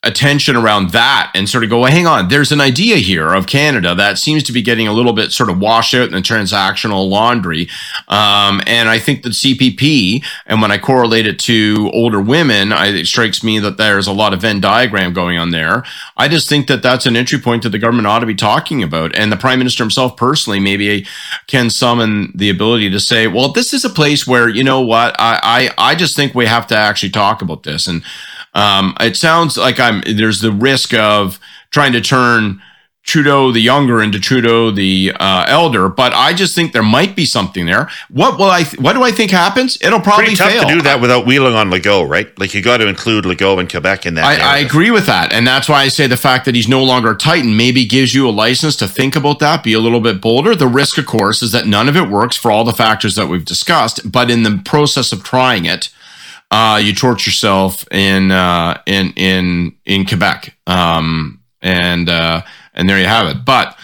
[0.05, 3.47] attention around that and sort of go, well, hang on, there's an idea here of
[3.47, 6.19] Canada that seems to be getting a little bit sort of washed out in the
[6.19, 7.67] transactional laundry.
[8.07, 12.87] Um, and I think that CPP, and when I correlate it to older women, I,
[12.87, 15.83] it strikes me that there's a lot of Venn diagram going on there.
[16.15, 18.83] I just think that that's an entry point that the government ought to be talking
[18.83, 19.15] about.
[19.15, 21.07] And the prime minister himself personally maybe
[21.47, 25.15] can summon the ability to say, well, this is a place where, you know what,
[25.19, 27.87] I, I, I just think we have to actually talk about this.
[27.87, 28.03] And,
[28.55, 31.39] um, it sounds like I'm there's the risk of
[31.71, 32.61] trying to turn
[33.05, 37.23] Trudeau the younger into Trudeau the uh, elder, but I just think there might be
[37.23, 37.87] something there.
[38.09, 38.63] What will I?
[38.63, 39.77] Th- what do I think happens?
[39.79, 40.63] It'll probably Pretty tough fail.
[40.63, 42.27] to do that without wheeling on Legault, right?
[42.39, 44.25] Like you got to include Legault and Quebec in that.
[44.25, 46.83] I, I, agree with that, and that's why I say the fact that he's no
[46.83, 50.01] longer a Titan maybe gives you a license to think about that, be a little
[50.01, 50.55] bit bolder.
[50.55, 53.27] The risk, of course, is that none of it works for all the factors that
[53.27, 54.11] we've discussed.
[54.11, 55.89] But in the process of trying it,
[56.55, 62.97] uh, you torch yourself in uh, in in in Quebec, um, and uh, and there
[62.97, 63.43] you have it.
[63.43, 63.77] But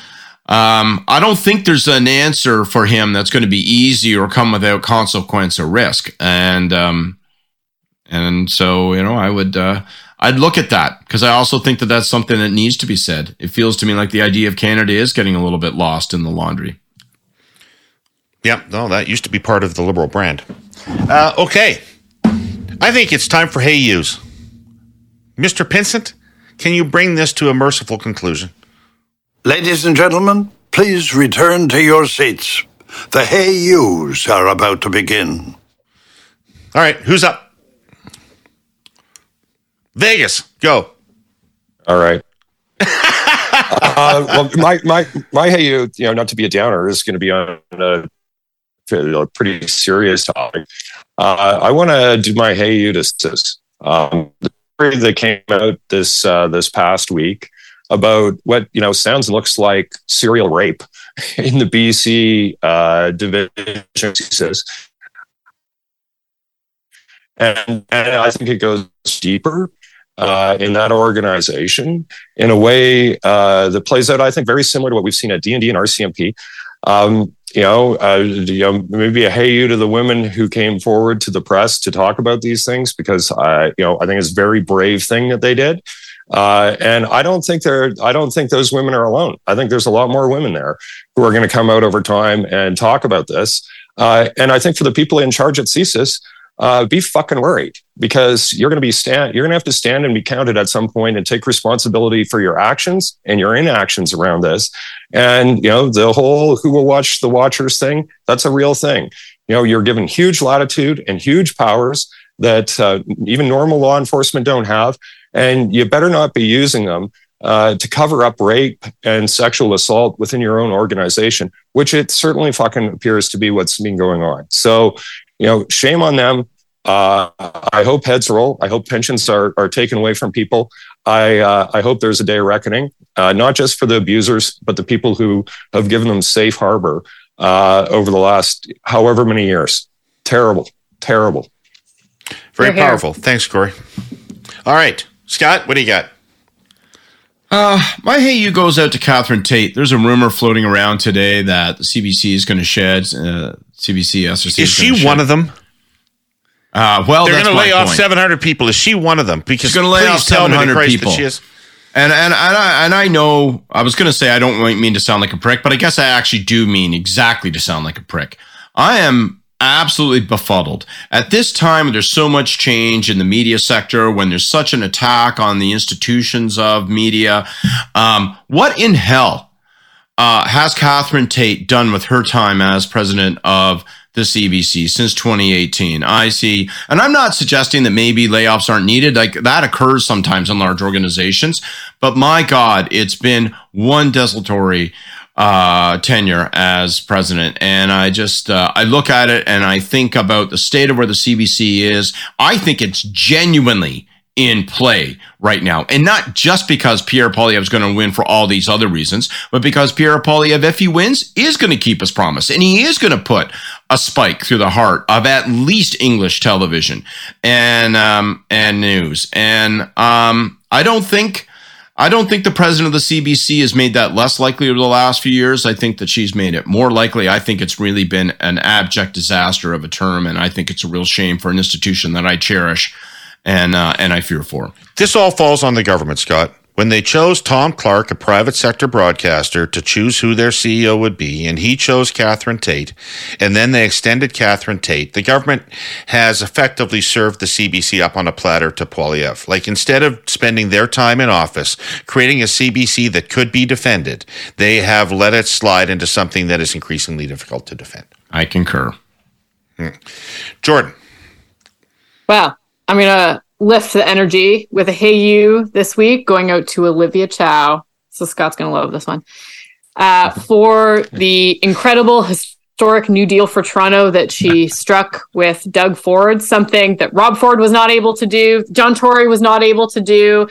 [0.46, 4.30] um, I don't think there's an answer for him that's going to be easy or
[4.30, 6.16] come without consequence or risk.
[6.22, 7.20] And um,
[8.06, 9.82] and so you know, I would uh,
[10.20, 12.96] I'd look at that because I also think that that's something that needs to be
[12.96, 13.36] said.
[13.38, 16.14] It feels to me like the idea of Canada is getting a little bit lost
[16.14, 16.80] in the laundry.
[18.44, 20.42] Yeah, no, that used to be part of the liberal brand.
[20.88, 21.82] Uh, okay,
[22.84, 24.20] I think it's time for Hey Yous.
[25.38, 25.64] Mr.
[25.64, 26.14] Pinsent,
[26.58, 28.50] can you bring this to a merciful conclusion?
[29.46, 32.64] Ladies and gentlemen, please return to your seats.
[33.12, 35.56] The Hey Yous are about to begin.
[36.74, 37.54] All right, who's up?
[39.94, 40.90] Vegas, go.
[41.88, 42.24] All right.
[42.80, 47.04] uh, well, my my my hey you, you know, not to be a downer, is
[47.04, 48.10] going to be on a,
[48.92, 50.66] a pretty serious topic.
[51.18, 53.60] Uh, I want to do my hey to.
[53.82, 57.50] Um, the story that came out this uh, this past week
[57.90, 60.84] about what you know sounds and looks like serial rape
[61.38, 63.84] in the BC uh, division.
[67.38, 68.88] And, and I think it goes
[69.20, 69.72] deeper
[70.18, 72.06] uh, in that organization
[72.36, 75.32] in a way uh, that plays out, I think, very similar to what we've seen
[75.32, 76.36] at DND and RCMP.
[76.88, 80.80] Um, you know, uh, you know, maybe a hey you to the women who came
[80.80, 84.20] forward to the press to talk about these things because I, you know, I think
[84.20, 85.82] it's a very brave thing that they did.
[86.32, 89.36] Uh, and I don't think they're, I don't think those women are alone.
[89.48, 90.78] I think there's a lot more women there
[91.16, 93.68] who are going to come out over time and talk about this.
[93.98, 96.22] Uh, and I think for the people in charge at CSIS,
[96.62, 99.72] uh, be fucking worried because you're going to be stand, you're going to have to
[99.72, 103.56] stand and be counted at some point and take responsibility for your actions and your
[103.56, 104.70] inactions around this.
[105.12, 109.10] And, you know, the whole who will watch the watchers thing, that's a real thing.
[109.48, 114.46] You know, you're given huge latitude and huge powers that uh, even normal law enforcement
[114.46, 115.00] don't have.
[115.34, 117.12] And you better not be using them
[117.44, 122.52] uh, to cover up rape and sexual assault within your own organization, which it certainly
[122.52, 124.46] fucking appears to be what's been going on.
[124.50, 124.96] So,
[125.40, 126.48] you know, shame on them.
[126.84, 127.30] Uh,
[127.72, 128.58] I hope heads roll.
[128.62, 130.70] I hope pensions are, are taken away from people.
[131.06, 134.60] I, uh, I hope there's a day of reckoning, uh, not just for the abusers,
[134.64, 137.04] but the people who have given them safe harbor
[137.38, 139.88] uh, over the last however many years.
[140.24, 141.48] Terrible, terrible.
[142.54, 143.14] Very powerful.
[143.14, 143.74] Thanks, Kory.
[144.66, 145.06] All right.
[145.26, 146.10] Scott, what do you got?
[147.50, 149.76] Uh, my hey you goes out to Catherine Tait.
[149.76, 153.04] There's a rumor floating around today that the CBC is going to shed.
[153.14, 155.52] Uh, CBC SRC is, she one of them?
[156.74, 157.90] Uh, well, they're going to lay point.
[157.90, 158.70] off 700 people.
[158.70, 159.44] Is she one of them?
[159.46, 161.12] Because she's going to lay off 700 people.
[161.12, 161.42] she is.
[161.94, 164.94] And and and I, and I know I was going to say I don't mean
[164.94, 167.84] to sound like a prick, but I guess I actually do mean exactly to sound
[167.84, 168.38] like a prick.
[168.76, 170.86] I am absolutely befuddled.
[171.12, 174.84] At this time, there's so much change in the media sector, when there's such an
[174.84, 177.46] attack on the institutions of media.
[177.94, 179.52] Um, what in hell
[180.18, 183.84] uh, has Catherine Tait done with her time as president of
[184.14, 186.04] the CBC since 2018?
[186.04, 186.70] I see.
[186.90, 189.16] And I'm not suggesting that maybe layoffs aren't needed.
[189.16, 191.62] Like that occurs sometimes in large organizations.
[192.00, 194.94] But my God, it's been one desultory
[195.36, 197.58] uh, tenure as president.
[197.62, 200.98] And I just, uh, I look at it and I think about the state of
[200.98, 202.14] where the CBC is.
[202.38, 205.86] I think it's genuinely in play right now.
[205.90, 209.30] And not just because Pierre Poilievre is going to win for all these other reasons,
[209.52, 212.50] but because Pierre Poilievre, if he wins, is going to keep his promise.
[212.50, 213.52] And he is going to put
[213.90, 217.04] a spike through the heart of at least English television
[217.44, 219.30] and, um, and news.
[219.34, 221.48] And, um, I don't think,
[221.98, 224.86] I don't think the president of the CBC has made that less likely over the
[224.86, 225.66] last few years.
[225.66, 227.28] I think that she's made it more likely.
[227.28, 230.86] I think it's really been an abject disaster of a term, and I think it's
[230.86, 232.96] a real shame for an institution that I cherish
[233.46, 234.66] and uh, and I fear for.
[234.66, 234.74] him.
[234.98, 236.54] This all falls on the government, Scott.
[236.76, 241.18] When they chose Tom Clark, a private sector broadcaster, to choose who their CEO would
[241.18, 242.94] be, and he chose Catherine Tait,
[243.42, 245.64] and then they extended Catherine Tait, the government
[246.08, 249.48] has effectively served the CBC up on a platter to Poilievre.
[249.50, 254.26] Like instead of spending their time in office creating a CBC that could be defended,
[254.56, 258.06] they have let it slide into something that is increasingly difficult to defend.
[258.32, 258.94] I concur.
[259.76, 259.90] Hmm.
[260.62, 260.94] Jordan.
[262.30, 262.58] Well,
[262.92, 267.26] I'm to lift the energy with a hey you this week going out to Olivia
[267.26, 267.86] Chow.
[268.10, 269.24] So Scott's going to love this one.
[269.96, 276.42] Uh, for the incredible historic New Deal for Toronto that she struck with Doug Ford,
[276.42, 280.02] something that Rob Ford was not able to do, John Tory was not able to
[280.02, 280.50] do.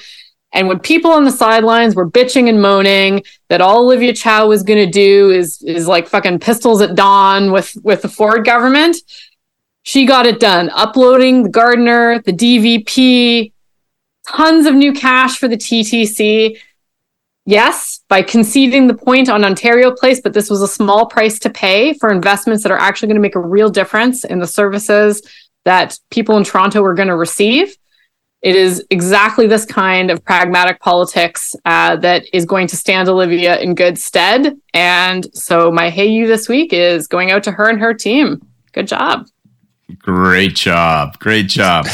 [0.55, 4.63] And when people on the sidelines were bitching and moaning that all Olivia Chow was
[4.63, 8.97] going to do is is like fucking pistols at dawn with with the Ford government,
[9.91, 13.53] she got it done, uploading the Gardiner, the DVP,
[14.29, 16.57] tons of new cash for the TTC.
[17.45, 21.51] Yes, by conceding the point on Ontario Place, but this was a small price to
[21.51, 25.23] pay for investments that are actually going to make a real difference in the services
[25.65, 27.77] that people in Toronto are going to receive.
[28.43, 33.59] It is exactly this kind of pragmatic politics uh, that is going to stand Olivia
[33.59, 34.57] in good stead.
[34.73, 38.41] And so, my hey you this week is going out to her and her team.
[38.73, 39.27] Good job.
[39.99, 41.19] Great job.
[41.19, 41.87] Great job.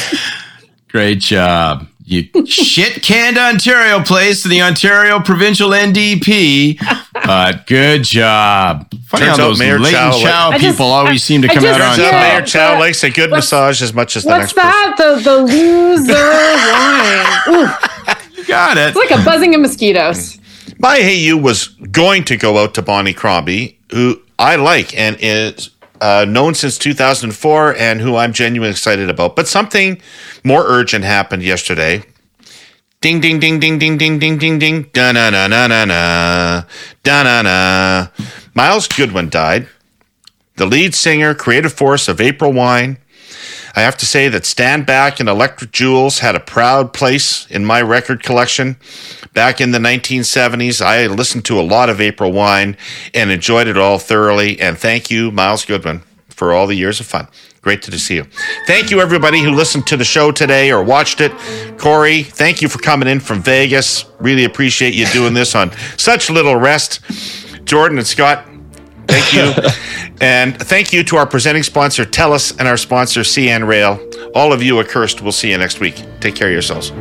[0.89, 1.87] Great job.
[2.09, 6.79] You shit canned Ontario place to the Ontario Provincial NDP
[7.13, 8.89] But good job.
[9.07, 11.55] Funny Turns how those Mayor Leighton Chow- Chow, I just- people always seem to I
[11.55, 12.43] come just- out on Turns out Mayor.
[12.47, 14.71] Chow likes a good what's- massage as much as the What's next person.
[14.71, 14.97] that?
[14.97, 16.13] The the loser
[17.57, 17.67] wine.
[17.67, 18.95] Ooh, You got it.
[18.95, 20.39] it's like a buzzing of mosquitoes.
[20.79, 25.17] My Hey You was going to go out to Bonnie Crombie, who I like and
[25.21, 25.71] is
[26.01, 29.37] uh, known since 2004 and who I'm genuinely excited about.
[29.37, 30.01] But something
[30.45, 32.03] more urgent happened yesterday.
[33.01, 34.83] Ding, ding, ding, ding, ding, ding, ding, ding, ding.
[34.93, 36.63] Da na na na na na.
[37.03, 38.09] Da na na.
[38.55, 39.69] Myles Goodwyn died.
[40.57, 42.97] The lead singer, creative force of April Wine.
[43.77, 47.63] I have to say that Stand Back and Electric Jewels had a proud place in
[47.63, 48.77] my record collection.
[49.35, 52.79] Back in the 1970s, I listened to a lot of April Wine
[53.13, 54.59] and enjoyed it all thoroughly.
[54.59, 56.01] And thank you, Myles Goodman,
[56.31, 57.29] for all the years of fun.
[57.61, 58.25] Great to see you.
[58.67, 61.33] Thank you, everybody who listened to the show today or watched it.
[61.77, 64.07] Kory, thank you for coming in from Vegas.
[64.21, 67.01] Really appreciate you doing this on such little rest.
[67.67, 68.47] Jordan and Scott,
[69.09, 69.53] Thank you.
[70.21, 74.01] and thank you to our presenting sponsor, TELUS, and our sponsor, CN Rail.
[74.35, 75.23] All of you accursed.
[75.23, 76.03] We'll see you next week.
[76.21, 76.93] Take care of yourselves.